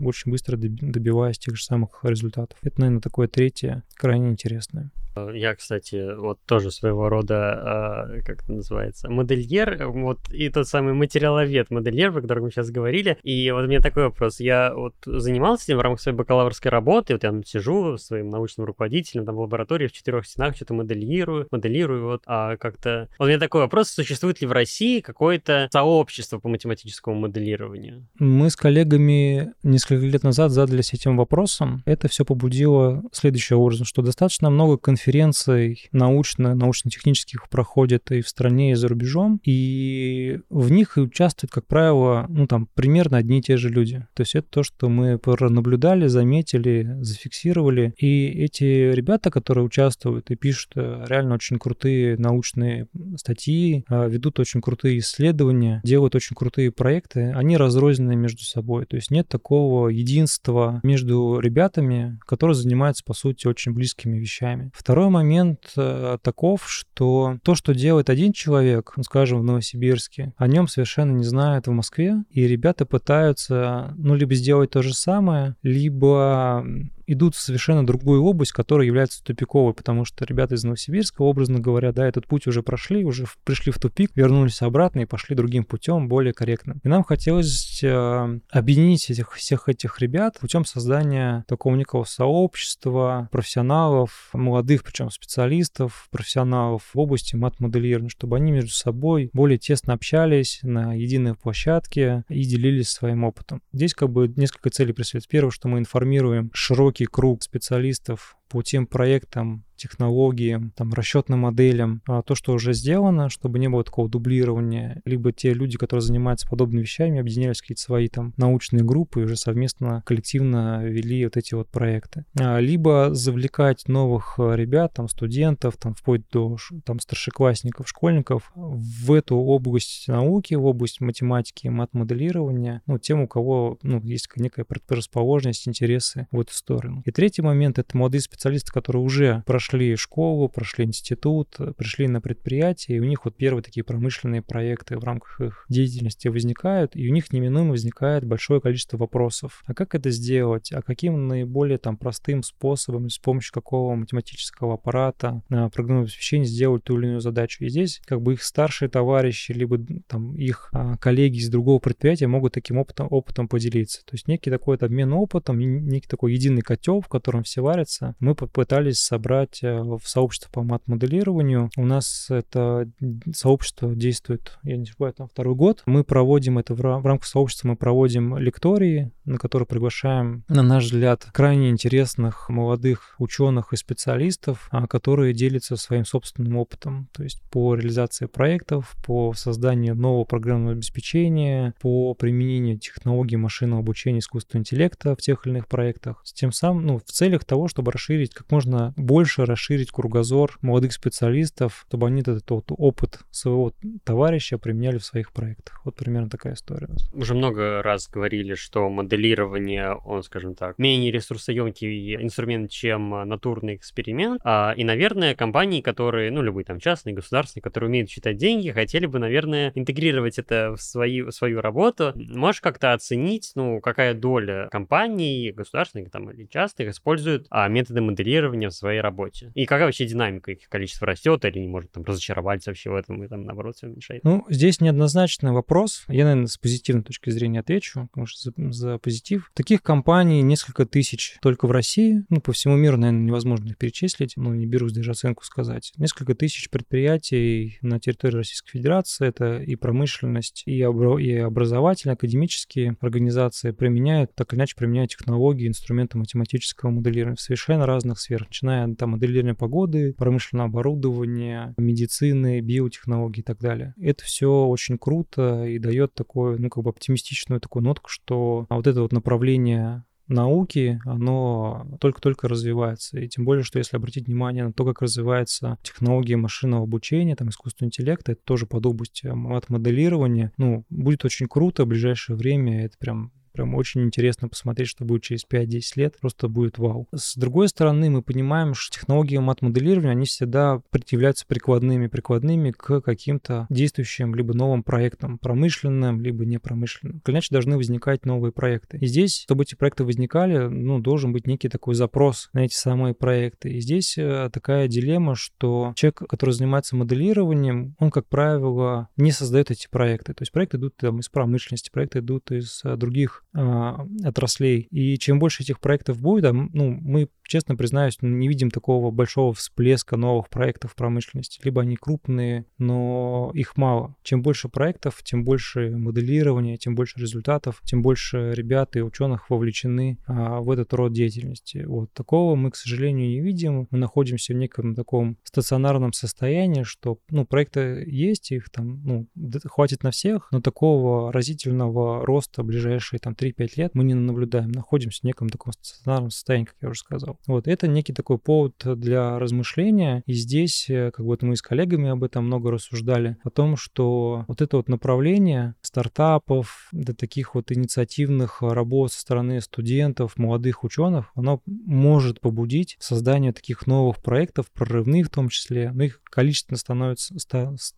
очень 0.00 0.30
быстро 0.30 0.56
добиваясь 0.56 1.38
тех 1.38 1.56
же 1.56 1.64
самых 1.64 2.00
результатов. 2.02 2.58
Это, 2.62 2.80
наверное, 2.80 3.02
такое 3.02 3.28
третье, 3.28 3.82
крайне 3.96 4.28
интересное. 4.30 4.90
Я, 5.32 5.54
кстати, 5.54 6.16
вот 6.16 6.38
тоже 6.46 6.70
своего 6.70 7.08
рода, 7.08 8.10
э, 8.14 8.22
как 8.22 8.42
это 8.42 8.52
называется, 8.52 9.08
модельер, 9.08 9.86
вот 9.88 10.18
и 10.32 10.48
тот 10.48 10.68
самый 10.68 10.94
материаловед, 10.94 11.70
модельер, 11.70 12.12
про 12.12 12.20
котором 12.20 12.44
мы 12.44 12.50
сейчас 12.50 12.70
говорили. 12.70 13.18
И 13.22 13.50
вот 13.50 13.64
у 13.64 13.66
меня 13.68 13.80
такой 13.80 14.04
вопрос. 14.04 14.40
Я 14.40 14.72
вот 14.74 14.94
занимался 15.06 15.64
этим 15.64 15.78
в 15.78 15.80
рамках 15.80 16.00
своей 16.00 16.16
бакалаврской 16.16 16.70
работы, 16.70 17.14
вот 17.14 17.22
я 17.22 17.30
там 17.30 17.44
сижу 17.44 17.96
своим 17.98 18.30
научным 18.30 18.66
руководителем 18.66 19.24
там 19.24 19.36
в 19.36 19.40
лаборатории 19.40 19.86
в 19.86 19.92
четырех 19.92 20.26
стенах, 20.26 20.56
что-то 20.56 20.74
моделирую, 20.74 21.46
моделирую, 21.50 22.04
вот, 22.04 22.22
а 22.26 22.56
как-то... 22.56 23.08
Вот 23.18 23.26
у 23.26 23.28
меня 23.28 23.38
такой 23.38 23.60
вопрос, 23.62 23.90
существует 23.90 24.40
ли 24.40 24.46
в 24.46 24.52
России 24.52 25.00
какое-то 25.00 25.68
сообщество 25.72 26.38
по 26.38 26.48
математическому 26.48 27.16
моделированию? 27.16 28.06
Мы 28.18 28.50
с 28.50 28.56
коллегами 28.56 29.52
несколько 29.62 30.04
лет 30.04 30.22
назад 30.22 30.50
задались 30.50 30.92
этим 30.92 31.16
вопросом. 31.16 31.82
Это 31.86 32.08
все 32.08 32.24
побудило 32.24 33.02
следующим 33.12 33.58
образом, 33.58 33.86
что 33.86 34.02
достаточно 34.02 34.50
много 34.50 34.76
конференций 34.76 35.03
конференций 35.04 35.88
научно, 35.92 36.54
научно-технических 36.54 37.48
проходят 37.50 38.10
и 38.10 38.22
в 38.22 38.28
стране, 38.28 38.72
и 38.72 38.74
за 38.74 38.88
рубежом, 38.88 39.40
и 39.44 40.40
в 40.48 40.70
них 40.70 40.96
участвуют, 40.96 41.52
как 41.52 41.66
правило, 41.66 42.26
ну 42.28 42.46
там 42.46 42.68
примерно 42.74 43.18
одни 43.18 43.40
и 43.40 43.42
те 43.42 43.56
же 43.56 43.68
люди. 43.68 44.06
То 44.14 44.22
есть 44.22 44.34
это 44.34 44.48
то, 44.48 44.62
что 44.62 44.88
мы 44.88 45.20
наблюдали, 45.50 46.06
заметили, 46.06 46.96
зафиксировали. 47.00 47.92
И 47.98 48.26
эти 48.28 48.92
ребята, 48.92 49.30
которые 49.30 49.64
участвуют 49.64 50.30
и 50.30 50.36
пишут 50.36 50.72
э, 50.76 51.04
реально 51.06 51.34
очень 51.34 51.58
крутые 51.58 52.16
научные 52.16 52.86
статьи, 53.16 53.84
э, 53.88 54.08
ведут 54.08 54.40
очень 54.40 54.62
крутые 54.62 54.98
исследования, 54.98 55.80
делают 55.84 56.14
очень 56.14 56.34
крутые 56.34 56.70
проекты, 56.70 57.32
они 57.34 57.56
разрознены 57.56 58.16
между 58.16 58.42
собой. 58.42 58.86
То 58.86 58.96
есть 58.96 59.10
нет 59.10 59.28
такого 59.28 59.88
единства 59.88 60.80
между 60.82 61.38
ребятами, 61.40 62.18
которые 62.26 62.54
занимаются, 62.54 63.04
по 63.04 63.12
сути, 63.12 63.46
очень 63.46 63.72
близкими 63.72 64.18
вещами. 64.18 64.70
Второе 64.72 64.93
Второй 64.94 65.10
момент 65.10 65.72
э, 65.76 66.18
таков, 66.22 66.70
что 66.70 67.38
то, 67.42 67.56
что 67.56 67.74
делает 67.74 68.08
один 68.10 68.32
человек, 68.32 68.92
ну, 68.96 69.02
скажем, 69.02 69.40
в 69.40 69.42
Новосибирске, 69.42 70.32
о 70.36 70.46
нем 70.46 70.68
совершенно 70.68 71.10
не 71.10 71.24
знают 71.24 71.66
в 71.66 71.72
Москве, 71.72 72.22
и 72.30 72.46
ребята 72.46 72.86
пытаются, 72.86 73.92
ну, 73.96 74.14
либо 74.14 74.36
сделать 74.36 74.70
то 74.70 74.82
же 74.82 74.94
самое, 74.94 75.56
либо 75.64 76.64
идут 77.06 77.34
в 77.34 77.40
совершенно 77.40 77.86
другую 77.86 78.22
область, 78.22 78.52
которая 78.52 78.86
является 78.86 79.22
тупиковой, 79.22 79.74
потому 79.74 80.04
что 80.04 80.24
ребята 80.24 80.54
из 80.54 80.64
Новосибирска, 80.64 81.22
образно 81.22 81.60
говоря, 81.60 81.92
да, 81.92 82.06
этот 82.06 82.26
путь 82.26 82.46
уже 82.46 82.62
прошли, 82.62 83.04
уже 83.04 83.26
пришли 83.44 83.72
в 83.72 83.78
тупик, 83.78 84.10
вернулись 84.14 84.62
обратно 84.62 85.00
и 85.00 85.06
пошли 85.06 85.36
другим 85.36 85.64
путем, 85.64 86.08
более 86.08 86.32
корректным. 86.32 86.80
И 86.82 86.88
нам 86.88 87.04
хотелось 87.04 87.82
э, 87.82 88.40
объединить 88.50 89.10
этих, 89.10 89.32
всех 89.32 89.68
этих 89.68 90.00
ребят 90.00 90.38
путем 90.40 90.64
создания 90.64 91.44
такого 91.48 91.74
некого 91.74 92.04
сообщества 92.04 93.28
профессионалов, 93.32 94.30
молодых, 94.32 94.84
причем 94.84 95.10
специалистов, 95.10 96.08
профессионалов 96.10 96.82
в 96.92 96.98
области 96.98 97.36
мат-моделирования, 97.36 98.08
чтобы 98.08 98.36
они 98.36 98.52
между 98.52 98.70
собой 98.70 99.30
более 99.32 99.58
тесно 99.58 99.92
общались 99.92 100.60
на 100.62 100.94
единой 100.94 101.34
площадке 101.34 102.24
и 102.28 102.44
делились 102.44 102.90
своим 102.90 103.24
опытом. 103.24 103.62
Здесь 103.72 103.94
как 103.94 104.10
бы 104.10 104.32
несколько 104.36 104.70
целей 104.70 104.92
преследуется. 104.92 105.28
Первое, 105.28 105.50
что 105.50 105.68
мы 105.68 105.78
информируем 105.78 106.50
широкий 106.52 106.93
широкий 106.94 107.06
круг 107.06 107.42
специалистов 107.42 108.36
по 108.48 108.62
тем 108.62 108.86
проектам, 108.86 109.64
технологиям, 109.84 110.72
там, 110.76 110.92
расчетным 110.92 111.40
моделям, 111.40 112.02
а 112.06 112.22
то, 112.22 112.34
что 112.34 112.52
уже 112.52 112.72
сделано, 112.72 113.28
чтобы 113.28 113.58
не 113.58 113.68
было 113.68 113.84
такого 113.84 114.08
дублирования, 114.08 115.02
либо 115.04 115.32
те 115.32 115.52
люди, 115.52 115.76
которые 115.76 116.02
занимаются 116.02 116.48
подобными 116.48 116.82
вещами, 116.82 117.20
объединялись 117.20 117.58
в 117.58 117.60
какие-то 117.60 117.82
свои 117.82 118.08
там 118.08 118.32
научные 118.36 118.82
группы 118.82 119.20
и 119.20 119.24
уже 119.24 119.36
совместно, 119.36 120.02
коллективно 120.06 120.84
вели 120.84 121.24
вот 121.24 121.36
эти 121.36 121.54
вот 121.54 121.68
проекты. 121.68 122.24
А, 122.38 122.58
либо 122.58 123.10
завлекать 123.12 123.86
новых 123.88 124.36
э, 124.38 124.56
ребят, 124.56 124.94
там, 124.94 125.08
студентов, 125.08 125.76
там, 125.76 125.94
вплоть 125.94 126.22
до 126.30 126.56
там, 126.84 126.98
старшеклассников, 127.00 127.88
школьников 127.88 128.50
в 128.54 129.12
эту 129.12 129.36
область 129.36 130.08
науки, 130.08 130.54
в 130.54 130.64
область 130.64 131.00
математики, 131.00 131.68
мат-моделирования, 131.68 132.82
ну, 132.86 132.98
тем, 132.98 133.22
у 133.22 133.28
кого, 133.28 133.78
ну, 133.82 134.00
есть 134.02 134.28
некая 134.36 134.64
предрасположенность, 134.64 135.68
интересы 135.68 136.26
в 136.30 136.40
эту 136.40 136.54
сторону. 136.54 137.02
И 137.04 137.10
третий 137.10 137.42
момент— 137.42 137.78
это 137.78 137.96
молодые 137.96 138.20
специалисты, 138.20 138.72
которые 138.72 139.02
уже 139.02 139.42
прошли 139.46 139.73
прошли 139.74 139.96
школу, 139.96 140.48
прошли 140.48 140.84
институт, 140.84 141.56
пришли 141.76 142.06
на 142.06 142.20
предприятие, 142.20 142.98
и 142.98 143.00
у 143.00 143.04
них 143.04 143.24
вот 143.24 143.36
первые 143.36 143.62
такие 143.62 143.82
промышленные 143.82 144.40
проекты 144.40 144.96
в 144.96 145.02
рамках 145.02 145.40
их 145.40 145.66
деятельности 145.68 146.28
возникают, 146.28 146.94
и 146.94 147.08
у 147.10 147.12
них 147.12 147.32
неминуемо 147.32 147.70
возникает 147.70 148.24
большое 148.24 148.60
количество 148.60 148.98
вопросов. 148.98 149.64
А 149.66 149.74
как 149.74 149.96
это 149.96 150.10
сделать? 150.10 150.70
А 150.72 150.80
каким 150.80 151.26
наиболее 151.26 151.78
там 151.78 151.96
простым 151.96 152.44
способом, 152.44 153.08
с 153.10 153.18
помощью 153.18 153.52
какого 153.52 153.96
математического 153.96 154.74
аппарата, 154.74 155.42
а, 155.50 155.68
программного 155.70 156.04
обеспечения 156.04 156.44
сделать 156.44 156.84
ту 156.84 156.96
или 156.98 157.06
иную 157.06 157.20
задачу? 157.20 157.64
И 157.64 157.68
здесь 157.68 158.00
как 158.06 158.22
бы 158.22 158.34
их 158.34 158.44
старшие 158.44 158.88
товарищи, 158.88 159.50
либо 159.50 159.78
там 160.06 160.36
их 160.36 160.68
а, 160.72 160.96
коллеги 160.98 161.38
из 161.38 161.48
другого 161.48 161.80
предприятия 161.80 162.28
могут 162.28 162.52
таким 162.52 162.78
опытом, 162.78 163.08
опытом 163.10 163.48
поделиться. 163.48 164.02
То 164.04 164.14
есть 164.14 164.28
некий 164.28 164.50
такой 164.50 164.76
обмен 164.76 165.12
опытом, 165.12 165.58
некий 165.58 166.08
такой 166.08 166.34
единый 166.34 166.62
котел, 166.62 167.00
в 167.00 167.08
котором 167.08 167.42
все 167.42 167.60
варятся. 167.60 168.14
Мы 168.20 168.36
попытались 168.36 169.00
собрать 169.00 169.62
э, 169.63 169.63
в 169.72 170.02
сообщество 170.04 170.50
по 170.50 170.62
мат-моделированию. 170.62 171.70
У 171.76 171.84
нас 171.84 172.26
это 172.30 172.88
сообщество 173.32 173.94
действует, 173.94 174.58
я 174.62 174.76
не 174.76 174.86
знаю, 174.86 175.12
там 175.12 175.28
второй 175.28 175.54
год. 175.54 175.82
Мы 175.86 176.04
проводим 176.04 176.58
это 176.58 176.74
в, 176.74 176.78
в 176.78 177.06
рамках 177.06 177.26
сообщества, 177.26 177.68
мы 177.68 177.76
проводим 177.76 178.36
лектории, 178.38 179.10
на 179.24 179.38
которые 179.38 179.66
приглашаем, 179.66 180.44
на 180.48 180.62
наш 180.62 180.84
взгляд, 180.84 181.26
крайне 181.32 181.70
интересных 181.70 182.48
молодых 182.48 183.14
ученых 183.18 183.72
и 183.72 183.76
специалистов, 183.76 184.68
а, 184.70 184.86
которые 184.86 185.32
делятся 185.32 185.76
своим 185.76 186.04
собственным 186.04 186.56
опытом, 186.56 187.08
то 187.12 187.22
есть 187.22 187.42
по 187.50 187.74
реализации 187.74 188.26
проектов, 188.26 188.94
по 189.04 189.32
созданию 189.34 189.94
нового 189.94 190.24
программного 190.24 190.72
обеспечения, 190.72 191.74
по 191.80 192.14
применению 192.14 192.78
технологий 192.78 193.36
машинного 193.36 193.80
обучения 193.80 194.18
искусственного 194.18 194.62
интеллекта 194.62 195.14
в 195.16 195.20
тех 195.20 195.46
или 195.46 195.54
иных 195.54 195.68
проектах, 195.68 196.20
с 196.24 196.32
тем 196.32 196.52
самым, 196.52 196.86
ну, 196.86 196.98
в 196.98 197.04
целях 197.04 197.44
того, 197.44 197.68
чтобы 197.68 197.92
расширить, 197.92 198.34
как 198.34 198.50
можно 198.50 198.92
больше 198.96 199.43
расширить 199.44 199.90
кругозор 199.90 200.58
молодых 200.62 200.92
специалистов, 200.92 201.84
чтобы 201.88 202.06
они 202.06 202.20
этот 202.20 202.48
вот 202.50 202.66
опыт 202.68 203.20
своего 203.30 203.72
товарища 204.04 204.58
применяли 204.58 204.98
в 204.98 205.04
своих 205.04 205.32
проектах. 205.32 205.80
Вот 205.84 205.96
примерно 205.96 206.30
такая 206.30 206.54
история. 206.54 206.88
Уже 207.12 207.34
много 207.34 207.82
раз 207.82 208.08
говорили, 208.08 208.54
что 208.54 208.88
моделирование, 208.88 209.94
он, 209.94 210.22
скажем 210.22 210.54
так, 210.54 210.78
менее 210.78 211.10
ресурсоемкий 211.10 212.16
инструмент, 212.16 212.70
чем 212.70 213.10
натурный 213.28 213.76
эксперимент. 213.76 214.40
А, 214.44 214.72
и, 214.76 214.84
наверное, 214.84 215.34
компании, 215.34 215.80
которые, 215.80 216.30
ну, 216.30 216.42
любые 216.42 216.64
там 216.64 216.80
частные, 216.80 217.14
государственные, 217.14 217.62
которые 217.62 217.88
умеют 217.88 218.10
считать 218.10 218.36
деньги, 218.36 218.70
хотели 218.70 219.06
бы, 219.06 219.18
наверное, 219.18 219.72
интегрировать 219.74 220.38
это 220.38 220.74
в, 220.76 220.82
свои, 220.82 221.30
свою 221.30 221.60
работу. 221.60 222.12
Можешь 222.14 222.60
как-то 222.60 222.92
оценить, 222.92 223.52
ну, 223.54 223.80
какая 223.80 224.14
доля 224.14 224.68
компаний, 224.70 225.52
государственных 225.52 226.10
там 226.10 226.30
или 226.30 226.46
частных, 226.46 226.88
используют 226.88 227.46
а, 227.50 227.68
методы 227.68 228.00
моделирования 228.00 228.68
в 228.68 228.74
своей 228.74 229.00
работе? 229.00 229.33
И 229.54 229.66
какая 229.66 229.86
вообще 229.86 230.06
динамика 230.06 230.52
их 230.52 230.68
количества 230.68 231.06
растет 231.06 231.44
или 231.44 231.58
не 231.58 231.68
может 231.68 231.92
там 231.92 232.04
разочаровать 232.04 232.66
вообще 232.66 232.90
в 232.90 232.94
этом 232.94 233.22
и 233.24 233.28
там 233.28 233.44
наоборот 233.44 233.76
все 233.76 233.86
уменьшает? 233.86 234.24
Ну, 234.24 234.44
здесь 234.48 234.80
неоднозначный 234.80 235.52
вопрос. 235.52 236.04
Я, 236.08 236.24
наверное, 236.24 236.46
с 236.46 236.56
позитивной 236.56 237.02
точки 237.02 237.30
зрения 237.30 237.60
отвечу, 237.60 238.08
потому 238.10 238.26
что 238.26 238.50
за, 238.50 238.72
за 238.72 238.98
позитив. 238.98 239.50
Таких 239.54 239.82
компаний 239.82 240.42
несколько 240.42 240.86
тысяч 240.86 241.36
только 241.42 241.66
в 241.66 241.70
России. 241.70 242.24
Ну, 242.28 242.40
по 242.40 242.52
всему 242.52 242.76
миру, 242.76 242.96
наверное, 242.96 243.26
невозможно 243.26 243.68
их 243.68 243.78
перечислить. 243.78 244.34
Ну, 244.36 244.54
не 244.54 244.66
берусь 244.66 244.92
даже 244.92 245.10
оценку 245.10 245.44
сказать. 245.44 245.92
Несколько 245.96 246.34
тысяч 246.34 246.70
предприятий 246.70 247.78
на 247.82 247.98
территории 247.98 248.36
Российской 248.36 248.72
Федерации. 248.72 249.28
Это 249.28 249.58
и 249.58 249.76
промышленность, 249.76 250.62
и, 250.66 250.80
обро- 250.80 251.20
и 251.20 251.36
образовательные, 251.36 252.14
академические 252.14 252.96
организации 253.00 253.70
применяют, 253.72 254.34
так 254.34 254.52
или 254.52 254.60
иначе 254.60 254.76
применяют 254.76 255.10
технологии, 255.10 255.68
инструменты 255.68 256.18
математического 256.18 256.90
моделирования 256.90 257.36
в 257.36 257.40
совершенно 257.40 257.86
разных 257.86 258.20
сферах, 258.20 258.48
начиная 258.48 258.94
там 258.94 259.14
моделирования 259.26 259.54
погоды, 259.54 260.14
промышленного 260.14 260.68
оборудования, 260.68 261.74
медицины, 261.76 262.60
биотехнологий 262.60 263.42
и 263.42 263.44
так 263.44 263.58
далее. 263.60 263.94
Это 264.00 264.24
все 264.24 264.66
очень 264.66 264.98
круто 264.98 265.64
и 265.64 265.78
дает 265.78 266.14
такую, 266.14 266.60
ну, 266.60 266.68
как 266.70 266.84
бы 266.84 266.90
оптимистичную 266.90 267.60
такую 267.60 267.84
нотку, 267.84 268.08
что 268.08 268.66
вот 268.70 268.86
это 268.86 269.02
вот 269.02 269.12
направление 269.12 270.04
науки, 270.26 271.00
оно 271.04 271.86
только-только 272.00 272.48
развивается. 272.48 273.18
И 273.18 273.28
тем 273.28 273.44
более, 273.44 273.62
что 273.62 273.78
если 273.78 273.96
обратить 273.96 274.26
внимание 274.26 274.64
на 274.64 274.72
то, 274.72 274.84
как 274.84 275.02
развивается 275.02 275.78
технология 275.82 276.36
машинного 276.36 276.84
обучения, 276.84 277.36
там, 277.36 277.50
искусственного 277.50 277.88
интеллекта, 277.88 278.32
это 278.32 278.40
тоже 278.42 278.66
под 278.66 278.86
областью 278.86 279.36
мат-моделирования, 279.36 280.52
ну, 280.56 280.84
будет 280.88 281.24
очень 281.24 281.46
круто 281.46 281.84
в 281.84 281.88
ближайшее 281.88 282.36
время, 282.36 282.86
это 282.86 282.96
прям 282.98 283.32
Прям 283.54 283.76
очень 283.76 284.02
интересно 284.02 284.48
посмотреть, 284.48 284.88
что 284.88 285.04
будет 285.04 285.22
через 285.22 285.46
5-10 285.48 285.82
лет. 285.94 286.16
Просто 286.20 286.48
будет 286.48 286.78
вау. 286.78 287.06
С 287.14 287.36
другой 287.36 287.68
стороны, 287.68 288.10
мы 288.10 288.20
понимаем, 288.20 288.74
что 288.74 288.98
технологии 288.98 289.36
мат-моделирования, 289.36 290.10
они 290.10 290.26
всегда 290.26 290.82
являются 291.10 291.46
прикладными, 291.46 292.08
прикладными 292.08 292.72
к 292.72 293.00
каким-то 293.00 293.66
действующим 293.70 294.34
либо 294.34 294.54
новым 294.54 294.82
проектам, 294.82 295.38
промышленным, 295.38 296.20
либо 296.20 296.44
непромышленным. 296.44 297.22
Иначе 297.26 297.48
должны 297.52 297.76
возникать 297.76 298.26
новые 298.26 298.50
проекты. 298.50 298.98
И 298.98 299.06
здесь, 299.06 299.42
чтобы 299.42 299.62
эти 299.62 299.76
проекты 299.76 300.02
возникали, 300.02 300.66
ну, 300.66 300.98
должен 300.98 301.32
быть 301.32 301.46
некий 301.46 301.68
такой 301.68 301.94
запрос 301.94 302.48
на 302.52 302.64
эти 302.64 302.74
самые 302.74 303.14
проекты. 303.14 303.70
И 303.70 303.80
здесь 303.80 304.18
э, 304.18 304.50
такая 304.52 304.88
дилемма, 304.88 305.36
что 305.36 305.92
человек, 305.94 306.22
который 306.28 306.50
занимается 306.50 306.96
моделированием, 306.96 307.94
он, 308.00 308.10
как 308.10 308.26
правило, 308.26 309.08
не 309.16 309.30
создает 309.30 309.70
эти 309.70 309.86
проекты. 309.88 310.34
То 310.34 310.42
есть 310.42 310.50
проекты 310.50 310.76
идут 310.78 310.96
там 310.96 311.20
из 311.20 311.28
промышленности, 311.28 311.90
проекты 311.92 312.18
идут 312.18 312.50
из 312.50 312.82
э, 312.84 312.96
других 312.96 313.43
отраслей. 313.54 314.88
И 314.90 315.16
чем 315.18 315.38
больше 315.38 315.62
этих 315.62 315.80
проектов 315.80 316.20
будет, 316.20 316.52
ну, 316.52 316.98
мы, 317.00 317.28
честно 317.46 317.76
признаюсь, 317.76 318.18
не 318.20 318.48
видим 318.48 318.70
такого 318.70 319.10
большого 319.10 319.52
всплеска 319.54 320.16
новых 320.16 320.48
проектов 320.48 320.92
в 320.92 320.94
промышленности. 320.94 321.60
Либо 321.62 321.82
они 321.82 321.96
крупные, 321.96 322.66
но 322.78 323.50
их 323.54 323.76
мало. 323.76 324.16
Чем 324.22 324.42
больше 324.42 324.68
проектов, 324.68 325.22
тем 325.22 325.44
больше 325.44 325.90
моделирования, 325.90 326.76
тем 326.76 326.94
больше 326.94 327.20
результатов, 327.20 327.80
тем 327.84 328.02
больше 328.02 328.52
ребят 328.54 328.96
и 328.96 329.02
ученых 329.02 329.50
вовлечены 329.50 330.18
а, 330.26 330.60
в 330.60 330.70
этот 330.70 330.92
род 330.94 331.12
деятельности. 331.12 331.84
Вот 331.86 332.12
такого 332.12 332.54
мы, 332.54 332.70
к 332.70 332.76
сожалению, 332.76 333.28
не 333.28 333.40
видим. 333.40 333.86
Мы 333.90 333.98
находимся 333.98 334.54
в 334.54 334.56
неком 334.56 334.94
таком 334.94 335.38
стационарном 335.44 336.12
состоянии, 336.12 336.82
что, 336.82 337.18
ну, 337.30 337.44
проекты 337.44 338.04
есть, 338.06 338.50
их 338.50 338.70
там, 338.70 339.02
ну, 339.04 339.28
хватит 339.66 340.02
на 340.02 340.10
всех, 340.10 340.48
но 340.50 340.60
такого 340.60 341.32
разительного 341.32 342.24
роста 342.24 342.62
в 342.62 342.66
ближайшие 342.66 343.20
там 343.20 343.34
3-5 343.34 343.72
лет 343.76 343.94
мы 343.94 344.04
не 344.04 344.14
наблюдаем, 344.14 344.72
находимся 344.72 345.20
в 345.20 345.24
неком 345.24 345.48
таком 345.48 345.72
стационарном 345.72 346.30
состоянии, 346.30 346.66
как 346.66 346.76
я 346.80 346.88
уже 346.88 347.00
сказал. 347.00 347.33
Вот, 347.46 347.68
это 347.68 347.88
некий 347.88 348.12
такой 348.12 348.38
повод 348.38 348.74
для 348.84 349.38
размышления, 349.38 350.22
и 350.26 350.34
здесь, 350.34 350.88
э, 350.88 351.10
как 351.10 351.24
вот 351.24 351.42
мы 351.42 351.56
с 351.56 351.62
коллегами 351.62 352.10
об 352.10 352.24
этом 352.24 352.46
много 352.46 352.70
рассуждали, 352.70 353.36
о 353.44 353.50
том, 353.50 353.76
что 353.76 354.44
вот 354.48 354.60
это 354.60 354.76
вот 354.76 354.88
направление 354.88 355.74
стартапов, 355.82 356.88
до 356.92 357.14
таких 357.14 357.54
вот 357.54 357.72
инициативных 357.72 358.62
работ 358.62 359.12
со 359.12 359.20
стороны 359.20 359.60
студентов, 359.60 360.36
молодых 360.36 360.84
ученых, 360.84 361.30
оно 361.34 361.60
может 361.66 362.40
побудить 362.40 362.96
создание 362.98 363.52
таких 363.52 363.86
новых 363.86 364.22
проектов, 364.22 364.70
прорывных 364.72 365.26
в 365.26 365.30
том 365.30 365.48
числе, 365.48 365.90
но 365.92 366.04
их 366.04 366.20
количественно 366.24 366.76
становится, 366.76 367.34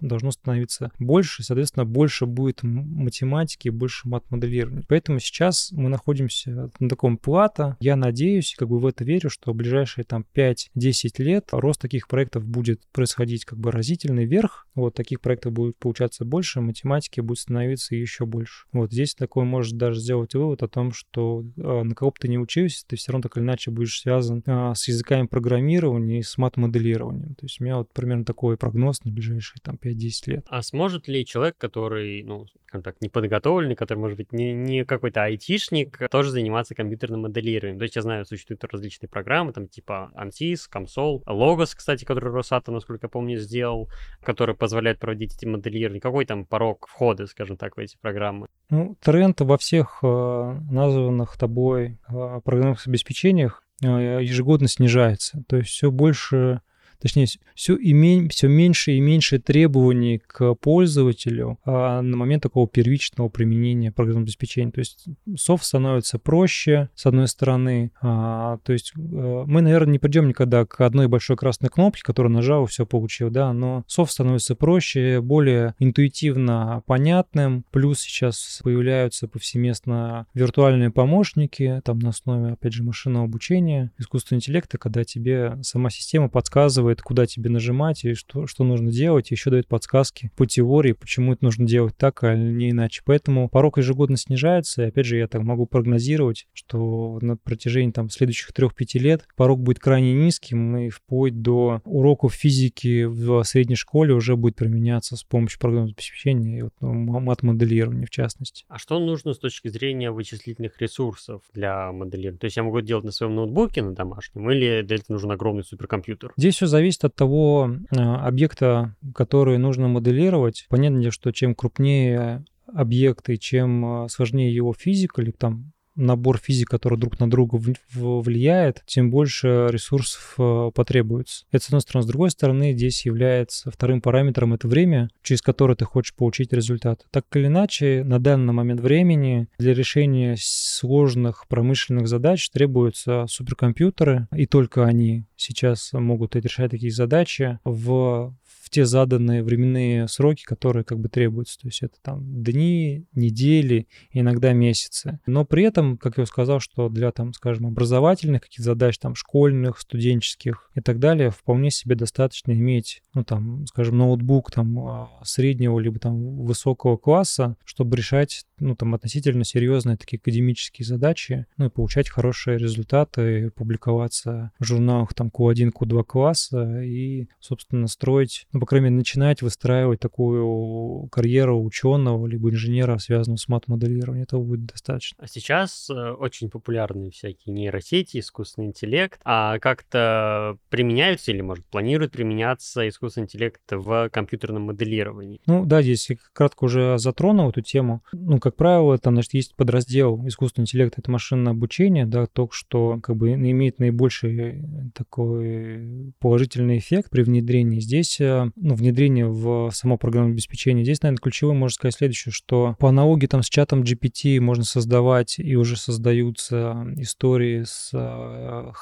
должно 0.00 0.30
становиться 0.30 0.90
больше, 0.98 1.42
соответственно, 1.42 1.84
больше 1.84 2.26
будет 2.26 2.62
математики, 2.62 3.68
больше 3.68 4.08
мат-моделирования. 4.08 4.84
Поэтому 4.88 5.20
сейчас 5.20 5.72
мы 5.72 5.88
находимся 5.88 6.70
на 6.78 6.88
таком 6.88 7.16
плато. 7.16 7.76
Я 7.80 7.96
надеюсь, 7.96 8.54
как 8.58 8.68
бы 8.68 8.78
в 8.78 8.86
это 8.86 9.04
верю, 9.04 9.25
что 9.28 9.52
в 9.52 9.56
ближайшие 9.56 10.04
там 10.04 10.24
5-10 10.34 11.22
лет 11.22 11.48
рост 11.52 11.80
таких 11.80 12.08
проектов 12.08 12.44
будет 12.44 12.80
происходить 12.92 13.44
как 13.44 13.58
бы 13.58 13.70
разительный 13.70 14.24
вверх. 14.24 14.66
Вот 14.74 14.94
таких 14.94 15.20
проектов 15.20 15.52
будет 15.52 15.76
получаться 15.78 16.24
больше, 16.24 16.60
математики 16.60 17.20
будет 17.20 17.38
становиться 17.38 17.94
еще 17.94 18.26
больше. 18.26 18.66
Вот 18.72 18.92
здесь 18.92 19.14
такой 19.14 19.44
можешь 19.44 19.72
даже 19.72 20.00
сделать 20.00 20.34
вывод 20.34 20.62
о 20.62 20.68
том, 20.68 20.92
что 20.92 21.44
э, 21.56 21.82
на 21.82 21.94
кого 21.94 22.10
бы 22.10 22.16
ты 22.20 22.28
не 22.28 22.38
учился, 22.38 22.84
ты 22.86 22.96
все 22.96 23.12
равно 23.12 23.22
так 23.22 23.36
или 23.36 23.44
иначе 23.44 23.70
будешь 23.70 24.00
связан 24.00 24.42
э, 24.44 24.72
с 24.74 24.88
языками 24.88 25.26
программирования 25.26 26.18
и 26.18 26.22
с 26.22 26.36
мат-моделированием. 26.38 27.34
То 27.34 27.46
есть 27.46 27.60
у 27.60 27.64
меня 27.64 27.78
вот 27.78 27.92
примерно 27.92 28.24
такой 28.24 28.56
прогноз 28.56 29.02
на 29.04 29.10
ближайшие 29.10 29.60
там 29.62 29.78
5-10 29.82 30.12
лет. 30.26 30.46
А 30.48 30.62
сможет 30.62 31.08
ли 31.08 31.24
человек, 31.24 31.56
который, 31.58 32.22
ну, 32.22 32.46
скажем 32.66 32.82
так, 32.82 33.00
неподготовленный, 33.00 33.76
который, 33.76 33.98
может 33.98 34.16
быть, 34.16 34.32
не, 34.32 34.52
не 34.52 34.84
какой-то 34.84 35.22
айтишник 35.22 35.98
тоже 36.10 36.30
заниматься 36.30 36.74
компьютерным 36.74 37.22
моделированием. 37.22 37.78
То 37.78 37.84
есть 37.84 37.96
я 37.96 38.02
знаю, 38.02 38.24
существуют 38.26 38.62
различные 38.64 39.08
программы, 39.16 39.54
там 39.54 39.66
типа 39.66 40.12
ANSYS, 40.14 40.68
COMSOL, 40.70 41.22
Logos, 41.24 41.72
кстати, 41.74 42.04
который 42.04 42.30
Росатом, 42.30 42.74
насколько 42.74 43.06
я 43.06 43.08
помню, 43.08 43.38
сделал, 43.38 43.88
который 44.22 44.54
позволяет 44.54 44.98
проводить 44.98 45.34
эти 45.34 45.46
моделирования. 45.46 46.00
Какой 46.00 46.26
там 46.26 46.44
порог 46.44 46.86
входа, 46.86 47.26
скажем 47.26 47.56
так, 47.56 47.78
в 47.78 47.80
эти 47.80 47.96
программы? 47.98 48.48
Ну, 48.68 48.94
тренд 49.00 49.40
во 49.40 49.56
всех 49.56 50.00
э, 50.02 50.06
названных 50.70 51.38
тобой 51.38 51.98
э, 52.10 52.40
программных 52.44 52.86
обеспечениях 52.86 53.62
э, 53.82 53.86
ежегодно 54.22 54.68
снижается. 54.68 55.42
То 55.48 55.56
есть 55.56 55.70
все 55.70 55.90
больше 55.90 56.60
точнее, 57.00 57.26
все, 57.54 57.76
име, 57.76 58.28
все 58.28 58.48
меньше 58.48 58.92
и 58.92 59.00
меньше 59.00 59.38
требований 59.38 60.20
к 60.26 60.54
пользователю 60.54 61.58
а, 61.64 62.02
на 62.02 62.16
момент 62.16 62.42
такого 62.42 62.68
первичного 62.68 63.28
применения 63.28 63.92
программного 63.92 64.24
обеспечения. 64.24 64.70
То 64.70 64.80
есть 64.80 65.06
софт 65.36 65.64
становится 65.64 66.18
проще, 66.18 66.88
с 66.94 67.06
одной 67.06 67.28
стороны. 67.28 67.92
А, 68.00 68.58
то 68.64 68.72
есть 68.72 68.92
а, 68.96 69.44
мы, 69.46 69.62
наверное, 69.62 69.92
не 69.92 69.98
придем 69.98 70.28
никогда 70.28 70.64
к 70.64 70.80
одной 70.80 71.08
большой 71.08 71.36
красной 71.36 71.68
кнопке, 71.68 72.02
которую 72.02 72.32
нажал 72.32 72.64
и 72.64 72.68
все 72.68 72.86
получил, 72.86 73.30
да, 73.30 73.52
но 73.52 73.84
софт 73.86 74.12
становится 74.12 74.54
проще, 74.54 75.20
более 75.20 75.74
интуитивно 75.78 76.82
понятным. 76.86 77.64
Плюс 77.70 78.00
сейчас 78.00 78.60
появляются 78.62 79.28
повсеместно 79.28 80.26
виртуальные 80.34 80.90
помощники, 80.90 81.80
там 81.84 81.98
на 81.98 82.10
основе, 82.10 82.52
опять 82.52 82.72
же, 82.72 82.82
машинного 82.82 83.24
обучения, 83.24 83.92
искусственного 83.98 84.38
интеллекта, 84.38 84.78
когда 84.78 85.04
тебе 85.04 85.58
сама 85.62 85.90
система 85.90 86.28
подсказывает, 86.28 86.85
куда 87.02 87.26
тебе 87.26 87.50
нажимать 87.50 88.04
и 88.04 88.14
что, 88.14 88.46
что 88.46 88.64
нужно 88.64 88.90
делать, 88.90 89.30
и 89.30 89.34
еще 89.34 89.50
дает 89.50 89.68
подсказки 89.68 90.30
по 90.36 90.46
теории, 90.46 90.92
почему 90.92 91.32
это 91.32 91.44
нужно 91.44 91.66
делать 91.66 91.96
так, 91.96 92.22
а 92.24 92.34
не 92.34 92.70
иначе. 92.70 93.02
Поэтому 93.04 93.48
порог 93.48 93.78
ежегодно 93.78 94.16
снижается, 94.16 94.82
и 94.82 94.88
опять 94.88 95.06
же, 95.06 95.16
я 95.16 95.28
так 95.28 95.42
могу 95.42 95.66
прогнозировать, 95.66 96.46
что 96.52 97.18
на 97.20 97.36
протяжении 97.36 97.92
там 97.92 98.10
следующих 98.10 98.50
3-5 98.50 98.98
лет 98.98 99.26
порог 99.36 99.60
будет 99.60 99.78
крайне 99.78 100.14
низким, 100.14 100.76
и 100.76 100.88
вплоть 100.88 101.40
до 101.42 101.80
уроков 101.84 102.34
физики 102.34 103.04
в 103.04 103.42
средней 103.44 103.76
школе 103.76 104.14
уже 104.14 104.36
будет 104.36 104.56
применяться 104.56 105.16
с 105.16 105.24
помощью 105.24 105.60
программного 105.60 105.92
обеспечения 105.92 106.58
и 106.58 106.62
вот, 106.62 106.72
ну, 106.80 106.92
мат-моделирования 106.94 108.06
в 108.06 108.10
частности. 108.10 108.64
А 108.68 108.78
что 108.78 108.98
нужно 108.98 109.32
с 109.32 109.38
точки 109.38 109.68
зрения 109.68 110.10
вычислительных 110.10 110.80
ресурсов 110.80 111.42
для 111.52 111.92
моделирования? 111.92 112.38
То 112.38 112.46
есть 112.46 112.56
я 112.56 112.62
могу 112.62 112.80
делать 112.80 113.04
на 113.04 113.12
своем 113.12 113.34
ноутбуке, 113.34 113.82
на 113.82 113.94
домашнем, 113.94 114.50
или 114.50 114.82
для 114.82 114.96
этого 114.96 115.14
нужен 115.14 115.30
огромный 115.30 115.64
суперкомпьютер? 115.64 116.32
Здесь 116.36 116.56
все 116.56 116.66
зависит 116.76 117.04
от 117.04 117.14
того 117.14 117.70
э, 117.90 117.96
объекта, 117.96 118.94
который 119.14 119.58
нужно 119.58 119.88
моделировать. 119.88 120.66
Понятно, 120.68 121.10
что 121.10 121.32
чем 121.32 121.54
крупнее 121.54 122.44
объекты, 122.66 123.36
чем 123.36 124.04
э, 124.04 124.08
сложнее 124.08 124.54
его 124.54 124.72
физика 124.72 125.22
или 125.22 125.30
там 125.30 125.72
набор 125.96 126.38
физик, 126.38 126.68
который 126.68 126.98
друг 126.98 127.18
на 127.18 127.28
друга 127.28 127.60
влияет, 127.94 128.82
тем 128.86 129.10
больше 129.10 129.68
ресурсов 129.70 130.34
э, 130.38 130.70
потребуется. 130.74 131.44
Это 131.50 131.64
с 131.64 131.68
одной 131.68 131.80
стороны. 131.80 132.04
С 132.04 132.06
другой 132.06 132.30
стороны, 132.30 132.72
здесь 132.72 133.04
является 133.06 133.70
вторым 133.70 134.00
параметром 134.00 134.54
это 134.54 134.68
время, 134.68 135.08
через 135.22 135.42
которое 135.42 135.74
ты 135.74 135.84
хочешь 135.84 136.14
получить 136.14 136.52
результат. 136.52 137.06
Так 137.10 137.24
или 137.34 137.46
иначе, 137.46 138.02
на 138.04 138.18
данный 138.18 138.52
момент 138.52 138.80
времени 138.80 139.48
для 139.58 139.74
решения 139.74 140.36
сложных 140.38 141.46
промышленных 141.48 142.08
задач 142.08 142.48
требуются 142.50 143.26
суперкомпьютеры, 143.28 144.28
и 144.34 144.46
только 144.46 144.84
они 144.84 145.24
сейчас 145.36 145.92
могут 145.92 146.36
решать 146.36 146.70
такие 146.70 146.92
задачи 146.92 147.58
в 147.64 148.34
в 148.66 148.70
те 148.70 148.84
заданные 148.84 149.44
временные 149.44 150.08
сроки, 150.08 150.42
которые 150.42 150.82
как 150.82 150.98
бы 150.98 151.08
требуются. 151.08 151.56
То 151.60 151.68
есть 151.68 151.84
это 151.84 151.94
там 152.02 152.42
дни, 152.42 153.06
недели, 153.14 153.86
иногда 154.10 154.52
месяцы. 154.52 155.20
Но 155.24 155.44
при 155.44 155.62
этом, 155.62 155.96
как 155.96 156.18
я 156.18 156.26
сказал, 156.26 156.58
что 156.58 156.88
для 156.88 157.12
там, 157.12 157.32
скажем, 157.32 157.68
образовательных 157.68 158.42
каких-то 158.42 158.64
задач, 158.64 158.98
там 158.98 159.14
школьных, 159.14 159.78
студенческих 159.78 160.68
и 160.74 160.80
так 160.80 160.98
далее, 160.98 161.30
вполне 161.30 161.70
себе 161.70 161.94
достаточно 161.94 162.50
иметь, 162.50 163.04
ну 163.14 163.22
там, 163.22 163.68
скажем, 163.68 163.98
ноутбук 163.98 164.50
там 164.50 164.76
а, 164.80 165.10
среднего 165.22 165.78
либо 165.78 166.00
там 166.00 166.44
высокого 166.44 166.96
класса, 166.96 167.56
чтобы 167.64 167.96
решать, 167.96 168.46
ну 168.58 168.74
там 168.74 168.96
относительно 168.96 169.44
серьезные 169.44 169.96
такие 169.96 170.18
академические 170.18 170.86
задачи, 170.86 171.46
ну 171.56 171.66
и 171.66 171.70
получать 171.70 172.08
хорошие 172.08 172.58
результаты, 172.58 173.52
публиковаться 173.52 174.50
в 174.58 174.64
журналах 174.64 175.14
там 175.14 175.28
Q1, 175.28 175.70
Q2 175.72 176.02
класса 176.02 176.82
и, 176.82 177.28
собственно, 177.38 177.86
строить 177.86 178.48
ну, 178.56 178.60
по 178.60 178.66
крайней 178.66 178.86
мере, 178.86 178.96
начинать 178.96 179.42
выстраивать 179.42 180.00
такую 180.00 181.08
карьеру 181.08 181.62
ученого 181.62 182.26
либо 182.26 182.48
инженера, 182.48 182.96
связанную 182.96 183.36
с 183.36 183.48
мат-моделированием. 183.48 184.22
Этого 184.24 184.42
будет 184.42 184.64
достаточно. 184.64 185.18
А 185.22 185.28
сейчас 185.28 185.90
э, 185.90 186.10
очень 186.12 186.48
популярны 186.48 187.10
всякие 187.10 187.54
нейросети, 187.54 188.18
искусственный 188.18 188.68
интеллект. 188.68 189.20
А 189.24 189.58
как-то 189.58 190.56
применяются 190.70 191.32
или, 191.32 191.42
может, 191.42 191.66
планируют 191.66 192.12
применяться 192.12 192.88
искусственный 192.88 193.24
интеллект 193.24 193.60
в 193.70 194.08
компьютерном 194.08 194.62
моделировании? 194.62 195.42
Ну 195.44 195.66
да, 195.66 195.82
здесь 195.82 196.08
я 196.08 196.16
кратко 196.32 196.64
уже 196.64 196.96
затронул 196.96 197.50
эту 197.50 197.60
тему. 197.60 198.02
Ну, 198.12 198.38
как 198.38 198.56
правило, 198.56 198.96
там, 198.96 199.16
значит, 199.16 199.34
есть 199.34 199.54
подраздел 199.54 200.26
искусственный 200.26 200.62
интеллект, 200.62 200.98
это 200.98 201.10
машинное 201.10 201.52
обучение, 201.52 202.06
да, 202.06 202.26
только 202.26 202.54
что 202.54 202.98
как 203.02 203.16
бы 203.16 203.34
имеет 203.34 203.80
наибольший 203.80 204.64
такой 204.94 206.14
положительный 206.20 206.78
эффект 206.78 207.10
при 207.10 207.20
внедрении. 207.20 207.80
Здесь 207.80 208.18
э, 208.48 208.52
ну, 208.56 208.74
внедрение 208.74 209.26
в 209.26 209.70
само 209.72 209.96
программное 209.96 210.32
обеспечение. 210.32 210.84
Здесь, 210.84 211.02
наверное, 211.02 211.20
ключевым 211.20 211.58
можно 211.58 211.74
сказать 211.74 211.94
следующее, 211.94 212.32
что 212.32 212.76
по 212.78 212.88
аналогии 212.88 213.26
там 213.26 213.42
с 213.42 213.48
чатом 213.48 213.82
GPT 213.82 214.40
можно 214.40 214.64
создавать 214.64 215.38
и 215.38 215.56
уже 215.56 215.76
создаются 215.76 216.86
истории 216.96 217.64
с 217.64 217.90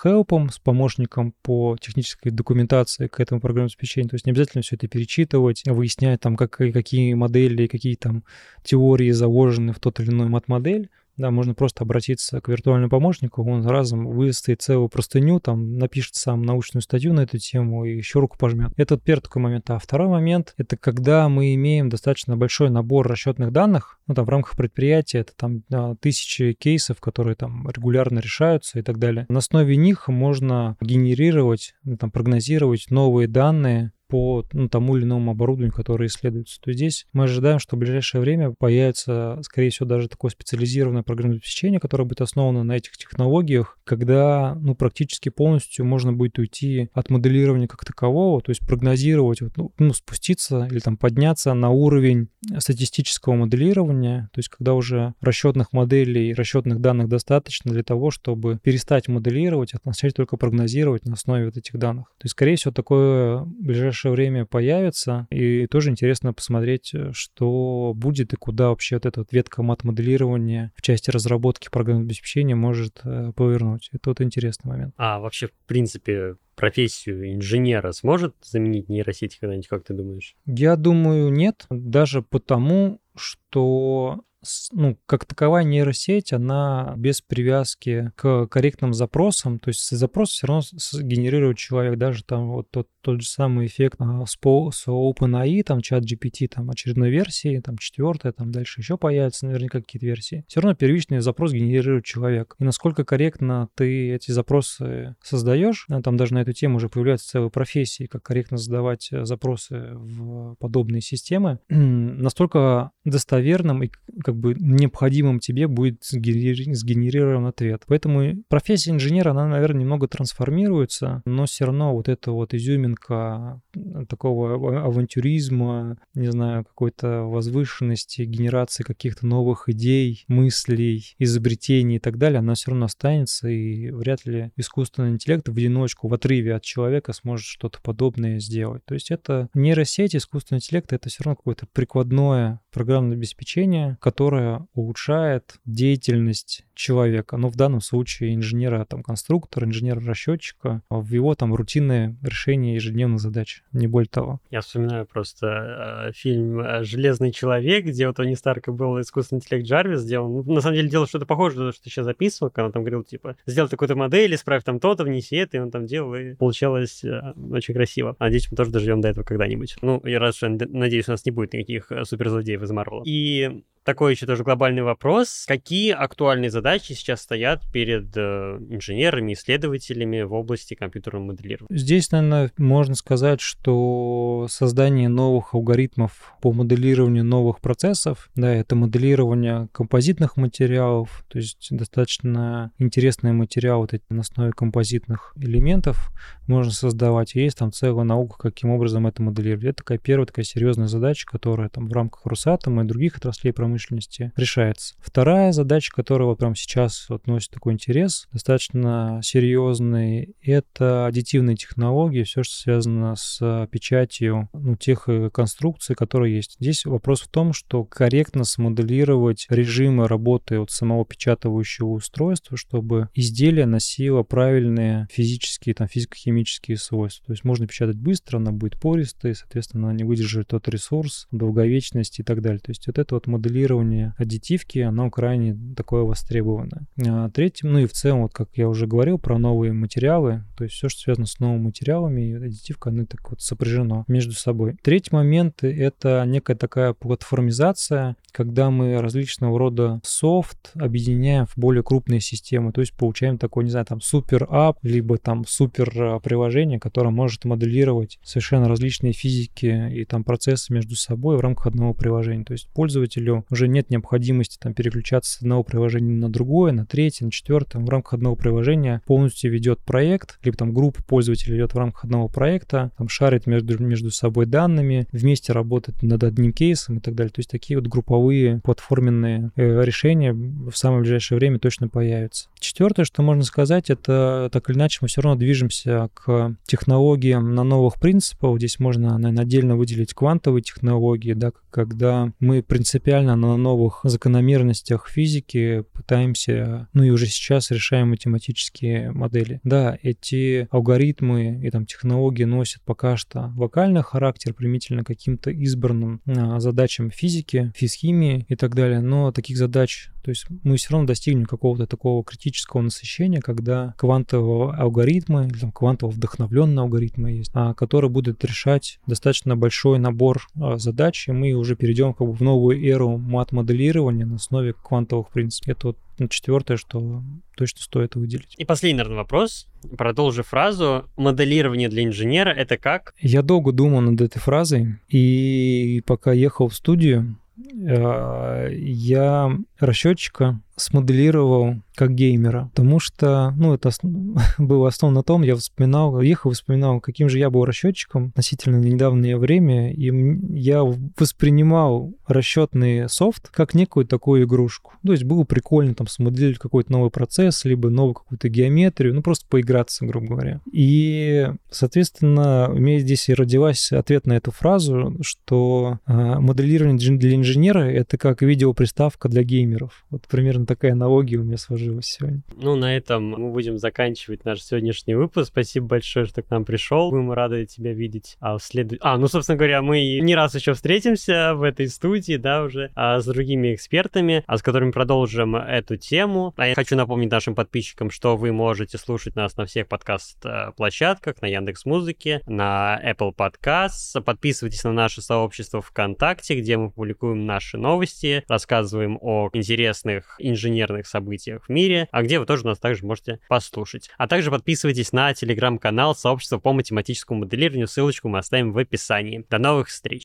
хелпом, 0.02 0.50
с 0.50 0.58
помощником 0.58 1.34
по 1.42 1.76
технической 1.80 2.32
документации 2.32 3.06
к 3.06 3.20
этому 3.20 3.40
программному 3.40 3.66
обеспечению. 3.66 4.10
То 4.10 4.14
есть 4.16 4.26
не 4.26 4.32
обязательно 4.32 4.62
все 4.62 4.76
это 4.76 4.88
перечитывать, 4.88 5.62
выяснять 5.66 6.20
там, 6.20 6.36
как, 6.36 6.50
какие 6.50 7.14
модели, 7.14 7.66
какие 7.66 7.94
там 7.96 8.24
теории 8.62 9.10
заложены 9.10 9.72
в 9.72 9.80
тот 9.80 10.00
или 10.00 10.10
иной 10.10 10.28
мат-модель. 10.28 10.90
Да, 11.16 11.30
можно 11.30 11.54
просто 11.54 11.84
обратиться 11.84 12.40
к 12.40 12.48
виртуальному 12.48 12.90
помощнику, 12.90 13.48
он 13.48 13.64
разом 13.66 14.06
выставит 14.06 14.62
целую 14.62 14.88
простыню, 14.88 15.38
там 15.38 15.78
напишет 15.78 16.16
сам 16.16 16.42
научную 16.42 16.82
статью 16.82 17.12
на 17.12 17.20
эту 17.20 17.38
тему 17.38 17.84
и 17.84 17.96
еще 17.96 18.18
руку 18.18 18.36
пожмет. 18.36 18.72
Это 18.76 18.98
первый 18.98 19.22
такой 19.22 19.42
момент. 19.42 19.70
А 19.70 19.78
второй 19.78 20.08
момент— 20.08 20.54
это 20.56 20.76
когда 20.76 21.28
мы 21.28 21.54
имеем 21.54 21.88
достаточно 21.88 22.36
большой 22.36 22.70
набор 22.70 23.06
расчетных 23.06 23.52
данных, 23.52 23.98
ну 24.06 24.14
там 24.14 24.24
в 24.24 24.28
рамках 24.28 24.56
предприятия 24.56 25.18
это 25.18 25.32
там 25.36 25.62
тысячи 26.00 26.52
кейсов, 26.52 27.00
которые 27.00 27.36
там 27.36 27.68
регулярно 27.68 28.18
решаются 28.18 28.78
и 28.78 28.82
так 28.82 28.98
далее. 28.98 29.26
На 29.28 29.38
основе 29.38 29.76
них 29.76 30.08
можно 30.08 30.76
генерировать, 30.80 31.74
ну, 31.84 31.96
там 31.96 32.10
прогнозировать 32.10 32.90
новые 32.90 33.28
данные, 33.28 33.92
по 34.08 34.44
ну, 34.52 34.68
тому 34.68 34.96
или 34.96 35.04
иному 35.04 35.32
оборудованию, 35.32 35.72
которое 35.72 36.06
исследуется. 36.06 36.60
То 36.60 36.72
здесь 36.72 37.06
мы 37.12 37.24
ожидаем, 37.24 37.58
что 37.58 37.76
в 37.76 37.78
ближайшее 37.78 38.20
время 38.20 38.52
появится, 38.52 39.38
скорее 39.42 39.70
всего, 39.70 39.86
даже 39.86 40.08
такое 40.08 40.30
специализированное 40.30 41.02
программное 41.02 41.38
обеспечение, 41.38 41.80
которое 41.80 42.04
будет 42.04 42.20
основано 42.20 42.64
на 42.64 42.72
этих 42.72 42.96
технологиях, 42.96 43.78
когда 43.84 44.56
ну, 44.60 44.74
практически 44.74 45.28
полностью 45.28 45.84
можно 45.84 46.12
будет 46.12 46.38
уйти 46.38 46.88
от 46.92 47.10
моделирования 47.10 47.68
как 47.68 47.84
такового, 47.84 48.40
то 48.40 48.50
есть 48.50 48.60
прогнозировать, 48.66 49.40
вот, 49.40 49.56
ну, 49.56 49.72
ну, 49.78 49.92
спуститься 49.94 50.68
или 50.70 50.78
там 50.78 50.96
подняться 50.96 51.54
на 51.54 51.70
уровень 51.70 52.28
статистического 52.58 53.34
моделирования, 53.34 54.28
то 54.32 54.38
есть 54.38 54.48
когда 54.48 54.74
уже 54.74 55.14
расчетных 55.20 55.72
моделей, 55.72 56.34
расчетных 56.34 56.80
данных 56.80 57.08
достаточно 57.08 57.72
для 57.72 57.82
того, 57.82 58.10
чтобы 58.10 58.58
перестать 58.62 59.08
моделировать, 59.08 59.74
а 59.74 59.78
начать 59.84 60.14
только 60.14 60.36
прогнозировать 60.36 61.04
на 61.04 61.14
основе 61.14 61.46
вот 61.46 61.56
этих 61.56 61.78
данных. 61.78 62.08
То 62.18 62.24
есть, 62.24 62.32
скорее 62.32 62.56
всего, 62.56 62.72
такое 62.72 63.44
ближайшее 63.44 63.93
ближайшее 63.94 64.12
время 64.12 64.46
появится. 64.46 65.26
И 65.30 65.66
тоже 65.66 65.90
интересно 65.90 66.32
посмотреть, 66.32 66.92
э, 66.94 67.10
что 67.12 67.92
будет 67.94 68.32
и 68.32 68.36
куда 68.36 68.68
вообще 68.68 68.96
вот 68.96 69.06
эта 69.06 69.20
вот 69.20 69.32
ветка 69.32 69.62
мат-моделирования 69.62 70.72
в 70.76 70.82
части 70.82 71.10
разработки 71.10 71.68
программного 71.70 72.06
обеспечения 72.06 72.54
может 72.54 73.00
э, 73.04 73.32
повернуть. 73.36 73.90
Это 73.92 74.10
вот 74.10 74.20
интересный 74.20 74.68
момент. 74.68 74.94
А 74.96 75.20
вообще, 75.20 75.46
в 75.46 75.52
принципе, 75.66 76.36
профессию 76.56 77.34
инженера 77.34 77.92
сможет 77.92 78.34
заменить 78.42 78.88
нейросети 78.88 79.38
когда-нибудь, 79.40 79.68
как 79.68 79.84
ты 79.84 79.94
думаешь? 79.94 80.34
Я 80.46 80.76
думаю, 80.76 81.30
нет. 81.30 81.66
Даже 81.70 82.22
потому, 82.22 83.00
что 83.14 84.24
ну, 84.72 84.98
как 85.06 85.24
таковая 85.24 85.64
нейросеть, 85.64 86.32
она 86.32 86.94
без 86.96 87.20
привязки 87.20 88.12
к 88.16 88.46
корректным 88.46 88.94
запросам, 88.94 89.58
то 89.58 89.68
есть 89.68 89.90
запрос 89.90 90.30
все 90.30 90.46
равно 90.46 90.62
генерирует 91.02 91.58
человек, 91.58 91.98
даже 91.98 92.24
там 92.24 92.50
вот 92.50 92.70
тот, 92.70 92.88
тот 93.00 93.20
же 93.20 93.28
самый 93.28 93.66
эффект 93.66 93.96
а, 94.00 94.24
с, 94.26 94.32
с 94.32 94.88
OpenAI, 94.88 95.62
там 95.62 95.80
чат 95.80 96.04
GPT, 96.04 96.48
там 96.48 96.70
очередной 96.70 97.10
версии, 97.10 97.60
там 97.60 97.78
четвертая, 97.78 98.32
там 98.32 98.50
дальше 98.50 98.80
еще 98.80 98.96
появятся 98.96 99.46
наверняка 99.46 99.80
какие-то 99.80 100.06
версии. 100.06 100.44
Все 100.48 100.60
равно 100.60 100.74
первичный 100.74 101.20
запрос 101.20 101.52
генерирует 101.52 102.04
человек. 102.04 102.56
И 102.58 102.64
насколько 102.64 103.04
корректно 103.04 103.68
ты 103.74 104.12
эти 104.12 104.30
запросы 104.30 105.16
создаешь, 105.22 105.86
а, 105.90 106.02
там 106.02 106.16
даже 106.16 106.34
на 106.34 106.42
эту 106.42 106.52
тему 106.52 106.76
уже 106.76 106.88
появляются 106.88 107.28
целые 107.28 107.50
профессии, 107.50 108.06
как 108.06 108.22
корректно 108.22 108.56
задавать 108.56 109.08
э, 109.12 109.24
запросы 109.24 109.90
в 109.94 110.56
подобные 110.56 111.00
системы, 111.00 111.58
настолько 111.68 112.90
достоверным 113.04 113.82
и 113.82 113.90
как 114.22 114.33
как 114.34 114.40
бы 114.40 114.54
необходимым 114.58 115.38
тебе 115.38 115.68
будет 115.68 116.02
сгенерирован 116.02 117.46
ответ. 117.46 117.84
Поэтому 117.86 118.42
профессия 118.48 118.90
инженера, 118.90 119.30
она, 119.30 119.46
наверное, 119.46 119.82
немного 119.82 120.08
трансформируется, 120.08 121.22
но 121.24 121.46
все 121.46 121.66
равно 121.66 121.94
вот 121.94 122.08
эта 122.08 122.32
вот 122.32 122.52
изюминка 122.52 123.60
такого 124.08 124.84
авантюризма, 124.84 125.98
не 126.14 126.30
знаю, 126.32 126.64
какой-то 126.64 127.22
возвышенности, 127.22 128.22
генерации 128.22 128.82
каких-то 128.82 129.26
новых 129.26 129.68
идей, 129.68 130.24
мыслей, 130.26 131.14
изобретений 131.18 131.96
и 131.96 132.00
так 132.00 132.18
далее, 132.18 132.40
она 132.40 132.54
все 132.54 132.72
равно 132.72 132.86
останется, 132.86 133.48
и 133.48 133.90
вряд 133.90 134.26
ли 134.26 134.50
искусственный 134.56 135.10
интеллект 135.10 135.48
в 135.48 135.52
одиночку, 135.52 136.08
в 136.08 136.14
отрыве 136.14 136.56
от 136.56 136.62
человека 136.62 137.12
сможет 137.12 137.46
что-то 137.46 137.78
подобное 137.82 138.40
сделать. 138.40 138.84
То 138.84 138.94
есть 138.94 139.12
это 139.12 139.48
нейросеть, 139.54 140.16
искусственный 140.16 140.58
интеллект, 140.58 140.92
это 140.92 141.08
все 141.08 141.22
равно 141.22 141.36
какое-то 141.36 141.66
прикладное 141.72 142.60
программное 142.72 143.16
обеспечение, 143.16 143.96
которое 144.00 144.23
улучшает 144.74 145.56
деятельность 145.64 146.64
человека, 146.74 147.36
ну, 147.36 147.48
в 147.48 147.56
данном 147.56 147.80
случае 147.80 148.34
инженера, 148.34 148.84
там, 148.84 149.02
конструктора, 149.02 149.66
инженера-расчетчика, 149.66 150.82
в 150.90 151.12
его 151.12 151.34
там 151.34 151.54
рутинное 151.54 152.16
решение 152.22 152.74
ежедневных 152.74 153.20
задач, 153.20 153.62
не 153.72 153.86
более 153.86 154.08
того. 154.08 154.40
Я 154.50 154.60
вспоминаю 154.60 155.06
просто 155.06 156.08
э, 156.08 156.12
фильм 156.12 156.60
э, 156.60 156.84
«Железный 156.84 157.32
человек», 157.32 157.84
где 157.84 158.06
вот 158.06 158.16
Тони 158.16 158.34
Старка 158.34 158.72
был 158.72 159.00
искусственный 159.00 159.38
интеллект 159.38 159.66
Джарвис, 159.66 160.04
где 160.04 160.18
он, 160.18 160.44
ну, 160.46 160.54
на 160.54 160.60
самом 160.60 160.76
деле, 160.76 160.88
делал 160.88 161.06
что-то 161.06 161.26
похожее 161.26 161.60
на 161.60 161.70
то, 161.70 161.74
что 161.74 161.84
ты 161.84 161.90
сейчас 161.90 162.04
записывал, 162.04 162.50
когда 162.50 162.70
там 162.70 162.82
говорил, 162.82 163.04
типа, 163.04 163.36
сделай 163.46 163.68
такую-то 163.68 163.94
модель, 163.96 164.34
исправь 164.34 164.64
там 164.64 164.80
то-то, 164.80 165.04
внеси 165.04 165.36
это, 165.36 165.56
и 165.56 165.60
он 165.60 165.70
там 165.70 165.86
делал, 165.86 166.14
и 166.14 166.34
получалось 166.34 167.04
э, 167.04 167.32
очень 167.50 167.74
красиво. 167.74 168.16
Надеюсь, 168.18 168.50
мы 168.50 168.56
тоже 168.56 168.70
доживем 168.70 169.00
до 169.00 169.08
этого 169.08 169.24
когда-нибудь. 169.24 169.76
Ну, 169.82 170.00
я 170.04 170.18
рад, 170.18 170.34
что, 170.34 170.48
надеюсь, 170.48 171.08
у 171.08 171.12
нас 171.12 171.24
не 171.24 171.30
будет 171.30 171.52
никаких 171.52 171.90
э, 171.92 172.04
суперзлодеев 172.04 172.62
из 172.62 172.70
Марвела. 172.70 173.02
И 173.04 173.62
такой 173.84 174.12
еще 174.14 174.26
тоже 174.26 174.42
глобальный 174.42 174.82
вопрос. 174.82 175.44
Какие 175.46 175.92
актуальные 175.92 176.50
задачи 176.50 176.94
сейчас 176.94 177.20
стоят 177.20 177.62
перед 177.72 178.16
э, 178.16 178.58
инженерами, 178.70 179.34
исследователями 179.34 180.22
в 180.22 180.32
области 180.32 180.74
компьютерного 180.74 181.24
моделирования? 181.24 181.78
Здесь, 181.78 182.10
наверное, 182.10 182.50
можно 182.56 182.94
сказать, 182.94 183.40
что 183.40 184.46
создание 184.48 185.08
новых 185.08 185.54
алгоритмов 185.54 186.34
по 186.40 186.52
моделированию 186.52 187.24
новых 187.24 187.60
процессов, 187.60 188.30
да, 188.34 188.52
это 188.52 188.74
моделирование 188.74 189.68
композитных 189.72 190.36
материалов, 190.36 191.24
то 191.28 191.38
есть 191.38 191.68
достаточно 191.70 192.72
интересный 192.78 193.32
материал 193.32 193.80
вот 193.80 193.92
эти 193.92 194.04
на 194.08 194.20
основе 194.20 194.52
композитных 194.52 195.34
элементов 195.36 196.10
можно 196.46 196.72
создавать. 196.72 197.34
Есть 197.34 197.58
там 197.58 197.70
целая 197.70 198.04
наука, 198.04 198.36
каким 198.38 198.70
образом 198.70 199.06
это 199.06 199.22
моделировать. 199.22 199.64
Это 199.64 199.76
такая 199.78 199.98
первая 199.98 200.26
такая 200.26 200.44
серьезная 200.44 200.86
задача, 200.86 201.26
которая 201.26 201.68
там 201.68 201.88
в 201.88 201.92
рамках 201.92 202.24
Росатома 202.24 202.84
и 202.84 202.86
других 202.86 203.16
отраслей 203.18 203.52
промышленности 203.52 203.73
промышленности 203.74 204.32
решается. 204.36 204.94
Вторая 205.00 205.52
задача, 205.52 205.92
которая 205.92 206.28
вот 206.28 206.38
прямо 206.38 206.54
сейчас 206.54 207.06
вот 207.08 207.22
такой 207.50 207.72
интерес, 207.72 208.28
достаточно 208.32 209.20
серьезный, 209.22 210.34
это 210.42 211.06
аддитивные 211.06 211.56
технологии, 211.56 212.22
все, 212.22 212.42
что 212.42 212.54
связано 212.54 213.16
с 213.16 213.68
печатью 213.70 214.48
ну, 214.52 214.76
тех 214.76 215.08
э, 215.08 215.30
конструкций, 215.30 215.96
которые 215.96 216.36
есть. 216.36 216.56
Здесь 216.60 216.84
вопрос 216.84 217.22
в 217.22 217.28
том, 217.28 217.52
что 217.52 217.84
корректно 217.84 218.44
смоделировать 218.44 219.46
режимы 219.48 220.06
работы 220.06 220.58
от 220.58 220.70
самого 220.70 221.04
печатывающего 221.04 221.88
устройства, 221.88 222.56
чтобы 222.56 223.08
изделие 223.14 223.66
носило 223.66 224.22
правильные 224.22 225.08
физические, 225.10 225.74
там, 225.74 225.88
физико-химические 225.88 226.76
свойства. 226.76 227.26
То 227.26 227.32
есть 227.32 227.44
можно 227.44 227.66
печатать 227.66 227.96
быстро, 227.96 228.36
она 228.36 228.52
будет 228.52 228.80
пористой, 228.80 229.34
соответственно, 229.34 229.88
она 229.88 229.96
не 229.96 230.04
выдержит 230.04 230.48
тот 230.48 230.68
ресурс, 230.68 231.26
долговечность 231.32 232.20
и 232.20 232.22
так 232.22 232.40
далее. 232.40 232.60
То 232.60 232.70
есть 232.70 232.86
вот 232.86 232.98
это 232.98 233.14
вот 233.14 233.26
моделирование 233.26 233.63
моделирование 233.64 234.14
аддитивки, 234.18 234.78
оно 234.80 235.10
крайне 235.10 235.56
такое 235.76 236.02
востребованное. 236.02 236.86
А 237.06 237.30
третьим, 237.30 237.72
ну 237.72 237.78
и 237.80 237.86
в 237.86 237.92
целом, 237.92 238.22
вот 238.22 238.32
как 238.32 238.50
я 238.54 238.68
уже 238.68 238.86
говорил 238.86 239.18
про 239.18 239.38
новые 239.38 239.72
материалы, 239.72 240.44
то 240.56 240.64
есть 240.64 240.76
все, 240.76 240.88
что 240.88 241.02
связано 241.02 241.26
с 241.26 241.38
новыми 241.40 241.64
материалами, 241.64 242.30
и 242.30 242.34
аддитивка, 242.34 242.90
оно 242.90 243.06
так 243.06 243.30
вот 243.30 243.40
сопряжено 243.40 244.04
между 244.08 244.32
собой. 244.32 244.76
Третий 244.82 245.10
момент— 245.12 245.58
это 245.64 246.24
некая 246.26 246.56
такая 246.56 246.92
платформизация, 246.92 248.16
когда 248.32 248.70
мы 248.70 249.00
различного 249.00 249.58
рода 249.58 250.00
софт 250.02 250.72
объединяем 250.74 251.46
в 251.46 251.56
более 251.56 251.82
крупные 251.82 252.20
системы, 252.20 252.72
то 252.72 252.80
есть 252.80 252.94
получаем 252.94 253.38
такой, 253.38 253.64
не 253.64 253.70
знаю, 253.70 253.86
там 253.86 254.00
супер 254.00 254.46
ап, 254.50 254.78
либо 254.82 255.18
там 255.18 255.44
супер 255.46 255.92
а, 255.96 256.18
приложение, 256.20 256.80
которое 256.80 257.10
может 257.10 257.44
моделировать 257.44 258.18
совершенно 258.22 258.68
различные 258.68 259.12
физики 259.12 259.90
и 259.92 260.04
там 260.04 260.24
процессы 260.24 260.72
между 260.72 260.96
собой 260.96 261.36
в 261.36 261.40
рамках 261.40 261.68
одного 261.68 261.94
приложения. 261.94 262.44
То 262.44 262.52
есть 262.52 262.68
пользователю 262.74 263.46
уже 263.54 263.68
нет 263.68 263.90
необходимости 263.90 264.58
там 264.60 264.74
переключаться 264.74 265.32
с 265.32 265.40
одного 265.40 265.62
приложения 265.62 266.12
на 266.12 266.30
другое, 266.30 266.72
на 266.72 266.84
третье, 266.84 267.24
на 267.24 267.30
четвертое. 267.30 267.78
В 267.78 267.88
рамках 267.88 268.14
одного 268.14 268.36
приложения 268.36 269.00
полностью 269.06 269.50
ведет 269.50 269.80
проект, 269.80 270.38
либо 270.42 270.56
там 270.56 270.74
группа 270.74 271.02
пользователей 271.02 271.54
ведет 271.54 271.74
в 271.74 271.78
рамках 271.78 272.04
одного 272.04 272.28
проекта, 272.28 272.90
там 272.98 273.08
шарит 273.08 273.46
между, 273.46 273.80
между 273.82 274.10
собой 274.10 274.46
данными, 274.46 275.06
вместе 275.12 275.52
работает 275.52 276.02
над 276.02 276.22
одним 276.24 276.52
кейсом 276.52 276.98
и 276.98 277.00
так 277.00 277.14
далее. 277.14 277.30
То 277.30 277.40
есть 277.40 277.50
такие 277.50 277.78
вот 277.78 277.88
групповые 277.88 278.60
платформенные 278.62 279.50
э, 279.56 279.82
решения 279.82 280.32
в 280.32 280.72
самое 280.74 281.02
ближайшее 281.02 281.38
время 281.38 281.58
точно 281.58 281.88
появятся. 281.88 282.48
Четвертое, 282.58 283.04
что 283.04 283.22
можно 283.22 283.44
сказать, 283.44 283.90
это 283.90 284.48
так 284.52 284.68
или 284.68 284.76
иначе 284.76 284.98
мы 285.00 285.08
все 285.08 285.20
равно 285.20 285.38
движемся 285.38 286.08
к 286.14 286.56
технологиям 286.64 287.54
на 287.54 287.62
новых 287.64 288.00
принципах. 288.00 288.58
Здесь 288.58 288.78
можно, 288.78 289.18
наверное, 289.18 289.42
отдельно 289.42 289.76
выделить 289.76 290.14
квантовые 290.14 290.62
технологии, 290.62 291.32
да, 291.32 291.52
когда 291.70 292.32
мы 292.40 292.62
принципиально 292.62 293.36
на 293.46 293.56
новых 293.56 294.00
закономерностях 294.04 295.08
физики 295.08 295.84
пытаемся, 295.92 296.88
ну 296.92 297.02
и 297.02 297.10
уже 297.10 297.26
сейчас 297.26 297.70
решаем 297.70 298.10
математические 298.10 299.12
модели. 299.12 299.60
Да, 299.64 299.98
эти 300.02 300.68
алгоритмы 300.70 301.60
и 301.62 301.70
там 301.70 301.86
технологии 301.86 302.44
носят 302.44 302.82
пока 302.82 303.16
что 303.16 303.52
вокальный 303.56 304.02
характер, 304.02 304.54
примительно 304.54 305.04
каким-то 305.04 305.50
избранным 305.50 306.20
а, 306.26 306.60
задачам 306.60 307.10
физики, 307.10 307.72
физхимии 307.74 308.46
и 308.48 308.56
так 308.56 308.74
далее, 308.74 309.00
но 309.00 309.32
таких 309.32 309.56
задач 309.56 310.10
то 310.24 310.30
есть 310.30 310.46
мы 310.62 310.76
все 310.76 310.90
равно 310.90 311.06
достигнем 311.06 311.44
какого-то 311.44 311.86
такого 311.86 312.24
критического 312.24 312.80
насыщения, 312.80 313.42
когда 313.42 313.94
квантовые 313.98 314.72
алгоритмы, 314.72 315.50
там 315.60 315.70
квантово 315.70 316.10
вдохновленные 316.10 316.82
алгоритмы 316.82 317.32
есть, 317.32 317.50
а, 317.52 317.74
которые 317.74 318.10
будут 318.10 318.42
решать 318.42 318.98
достаточно 319.06 319.54
большой 319.54 319.98
набор 319.98 320.46
а, 320.58 320.78
задач, 320.78 321.28
и 321.28 321.32
мы 321.32 321.52
уже 321.52 321.76
перейдем 321.76 322.14
как 322.14 322.26
бы 322.26 322.32
в 322.32 322.40
новую 322.40 322.82
эру 322.82 323.18
мат-моделирования 323.18 324.24
на 324.24 324.36
основе 324.36 324.72
квантовых 324.72 325.28
принципов. 325.28 325.68
Это 325.68 325.86
вот 325.88 325.98
ну, 326.18 326.28
четвертое, 326.28 326.76
что 326.78 327.22
точно 327.56 327.82
стоит 327.82 328.14
выделить. 328.14 328.54
И 328.56 328.64
последний, 328.64 328.98
наверное, 328.98 329.18
вопрос. 329.18 329.66
Продолжи 329.98 330.42
фразу. 330.42 331.04
Моделирование 331.16 331.88
для 331.88 332.04
инженера— 332.04 332.50
это 332.50 332.78
как? 332.78 333.14
Я 333.20 333.42
долго 333.42 333.72
думал 333.72 334.00
над 334.00 334.20
этой 334.20 334.38
фразой, 334.38 334.96
и 335.08 336.02
пока 336.06 336.32
ехал 336.32 336.68
в 336.68 336.74
студию, 336.74 337.36
я 337.56 339.50
расчетчика 339.78 340.60
смоделировал 340.76 341.76
как 341.94 342.14
геймера, 342.14 342.70
потому 342.74 342.98
что, 342.98 343.52
ну, 343.56 343.74
это 343.74 343.90
было 344.58 344.88
основано 344.88 345.20
на 345.20 345.22
том, 345.22 345.42
я 345.42 345.54
вспоминал, 345.56 346.20
ехал, 346.20 346.50
вспоминал, 346.50 347.00
каким 347.00 347.28
же 347.28 347.38
я 347.38 347.50
был 347.50 347.64
расчетчиком 347.64 348.28
относительно 348.28 348.76
недавнее 348.76 349.36
время, 349.36 349.92
и 349.92 350.10
я 350.58 350.82
воспринимал 351.18 352.14
расчетный 352.26 353.08
софт 353.08 353.48
как 353.48 353.74
некую 353.74 354.06
такую 354.06 354.44
игрушку. 354.44 354.94
То 355.04 355.12
есть 355.12 355.24
было 355.24 355.44
прикольно 355.44 355.94
там 355.94 356.08
смоделировать 356.08 356.58
какой-то 356.58 356.90
новый 356.92 357.10
процесс, 357.10 357.64
либо 357.64 357.90
новую 357.90 358.14
какую-то 358.14 358.48
геометрию, 358.48 359.14
ну, 359.14 359.22
просто 359.22 359.46
поиграться, 359.48 360.04
грубо 360.04 360.28
говоря. 360.28 360.60
И, 360.72 361.48
соответственно, 361.70 362.68
у 362.70 362.78
меня 362.78 362.98
здесь 362.98 363.28
и 363.28 363.34
родилась 363.34 363.92
ответ 363.92 364.26
на 364.26 364.34
эту 364.34 364.50
фразу, 364.50 365.16
что 365.20 365.98
э, 366.06 366.12
моделирование 366.12 367.18
для 367.18 367.34
инженера— 367.34 367.80
это 367.80 368.18
как 368.18 368.42
видеоприставка 368.42 369.28
для 369.28 369.42
геймеров. 369.42 370.04
Вот 370.10 370.26
примерно 370.26 370.63
такая 370.66 370.92
аналогия 370.92 371.38
у 371.38 371.44
меня 371.44 371.56
сложилась 371.56 372.06
сегодня. 372.06 372.42
Ну, 372.56 372.76
на 372.76 372.96
этом 372.96 373.30
мы 373.30 373.50
будем 373.50 373.78
заканчивать 373.78 374.44
наш 374.44 374.62
сегодняшний 374.62 375.14
выпуск. 375.14 375.48
Спасибо 375.48 375.86
большое, 375.86 376.26
что 376.26 376.42
к 376.42 376.50
нам 376.50 376.64
пришел. 376.64 377.10
Будем 377.10 377.32
рады 377.32 377.66
тебя 377.66 377.92
видеть. 377.92 378.36
А, 378.40 378.58
в 378.58 378.62
а 379.00 379.18
ну, 379.18 379.28
собственно 379.28 379.56
говоря, 379.56 379.82
мы 379.82 380.18
не 380.20 380.34
раз 380.34 380.54
еще 380.54 380.74
встретимся 380.74 381.54
в 381.54 381.62
этой 381.62 381.88
студии, 381.88 382.36
да, 382.36 382.62
уже 382.62 382.90
а, 382.94 383.20
с 383.20 383.26
другими 383.26 383.74
экспертами, 383.74 384.44
а 384.46 384.58
с 384.58 384.62
которыми 384.62 384.90
продолжим 384.90 385.56
эту 385.56 385.96
тему. 385.96 386.54
А 386.56 386.68
я 386.68 386.74
хочу 386.74 386.96
напомнить 386.96 387.30
нашим 387.30 387.54
подписчикам, 387.54 388.10
что 388.10 388.36
вы 388.36 388.52
можете 388.52 388.98
слушать 388.98 389.36
нас 389.36 389.56
на 389.56 389.66
всех 389.66 389.88
подкаст-площадках, 389.88 391.40
на 391.42 391.46
Яндекс 391.46 391.84
Музыке, 391.84 392.40
на 392.46 393.00
Apple 393.04 393.34
Podcasts. 393.34 394.20
Подписывайтесь 394.20 394.84
на 394.84 394.92
наше 394.92 395.22
сообщество 395.22 395.80
ВКонтакте, 395.80 396.58
где 396.60 396.76
мы 396.76 396.90
публикуем 396.90 397.46
наши 397.46 397.78
новости, 397.78 398.44
рассказываем 398.48 399.18
о 399.20 399.50
интересных 399.52 400.36
инженерных 400.54 401.06
событиях 401.06 401.66
в 401.66 401.68
мире, 401.68 402.08
а 402.10 402.22
где 402.22 402.38
вы 402.38 402.46
тоже 402.46 402.64
нас 402.66 402.78
также 402.78 403.04
можете 403.04 403.40
послушать. 403.48 404.10
А 404.16 404.26
также 404.26 404.50
подписывайтесь 404.50 405.12
на 405.12 405.34
телеграм-канал 405.34 406.14
сообщества 406.14 406.58
по 406.58 406.72
математическому 406.72 407.40
моделированию, 407.40 407.86
ссылочку 407.86 408.28
мы 408.28 408.38
оставим 408.38 408.72
в 408.72 408.78
описании. 408.78 409.44
До 409.50 409.58
новых 409.58 409.88
встреч! 409.88 410.24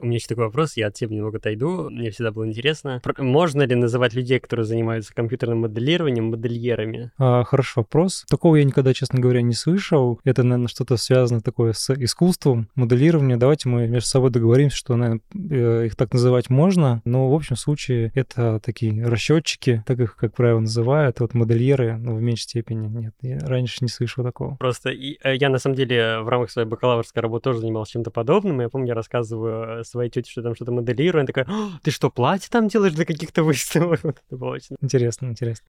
У 0.00 0.06
меня 0.06 0.16
еще 0.16 0.28
такой 0.28 0.44
вопрос, 0.44 0.76
я 0.76 0.88
от 0.88 0.94
темы 0.94 1.16
немного 1.16 1.38
отойду, 1.38 1.90
мне 1.90 2.10
всегда 2.10 2.30
было 2.30 2.46
интересно. 2.46 3.02
Можно 3.18 3.62
ли 3.62 3.74
называть 3.74 4.14
людей, 4.14 4.38
которые 4.38 4.64
занимаются 4.64 5.14
компьютерным 5.14 5.60
моделированием, 5.60 6.26
модельерами? 6.26 7.10
А, 7.18 7.42
хороший 7.44 7.78
вопрос. 7.78 8.24
Такого 8.28 8.56
я 8.56 8.64
никогда, 8.64 8.94
честно 8.94 9.18
говоря, 9.20 9.42
не 9.42 9.54
слышал. 9.54 10.20
Это, 10.24 10.42
наверное, 10.42 10.68
что-то 10.68 10.96
связано 10.96 11.40
такое 11.40 11.72
с 11.72 11.90
искусством 11.94 12.68
моделирования. 12.74 13.36
Давайте 13.36 13.68
мы 13.68 13.88
между 13.88 14.08
собой 14.08 14.30
договоримся, 14.30 14.76
что, 14.76 14.94
наверное, 14.96 15.20
э, 15.34 15.86
их 15.86 15.96
так 15.96 16.12
называть 16.12 16.48
можно, 16.48 17.02
но 17.04 17.28
в 17.28 17.34
общем 17.34 17.56
случае 17.56 18.12
это 18.14 18.60
такие 18.60 19.04
расчетчики, 19.04 19.82
так 19.86 19.98
их, 19.98 20.16
как 20.16 20.34
правило, 20.34 20.60
называют. 20.60 21.20
Вот 21.20 21.34
модельеры, 21.34 21.96
но 21.96 22.14
в 22.14 22.22
меньшей 22.22 22.42
степени 22.42 22.86
нет. 22.86 23.14
Я 23.20 23.40
раньше 23.40 23.78
не 23.80 23.88
слышал 23.88 24.22
такого. 24.22 24.56
Просто 24.56 24.90
э, 24.90 25.36
я, 25.36 25.48
на 25.48 25.58
самом 25.58 25.76
деле, 25.76 26.20
в 26.20 26.28
рамках 26.28 26.50
своей 26.50 26.68
бакалаврской 26.68 27.22
работы 27.22 27.44
тоже 27.44 27.60
занимался 27.60 27.92
чем-то 27.92 28.10
подобным. 28.10 28.60
Я 28.60 28.68
помню, 28.68 28.88
я 28.88 28.94
рассказываю 28.94 29.84
своей 29.88 30.10
тете, 30.10 30.30
что 30.30 30.42
там 30.42 30.54
что-то 30.54 30.72
моделирую. 30.72 31.20
Она 31.20 31.26
такая, 31.26 31.46
ты 31.82 31.90
что, 31.90 32.10
платье 32.10 32.48
там 32.50 32.68
делаешь 32.68 32.94
для 32.94 33.04
каких-то 33.04 33.42
выставок? 33.42 34.00
Это 34.04 34.36
было 34.36 34.50
очень... 34.50 34.76
Интересно, 34.80 35.26
интересно. 35.26 35.64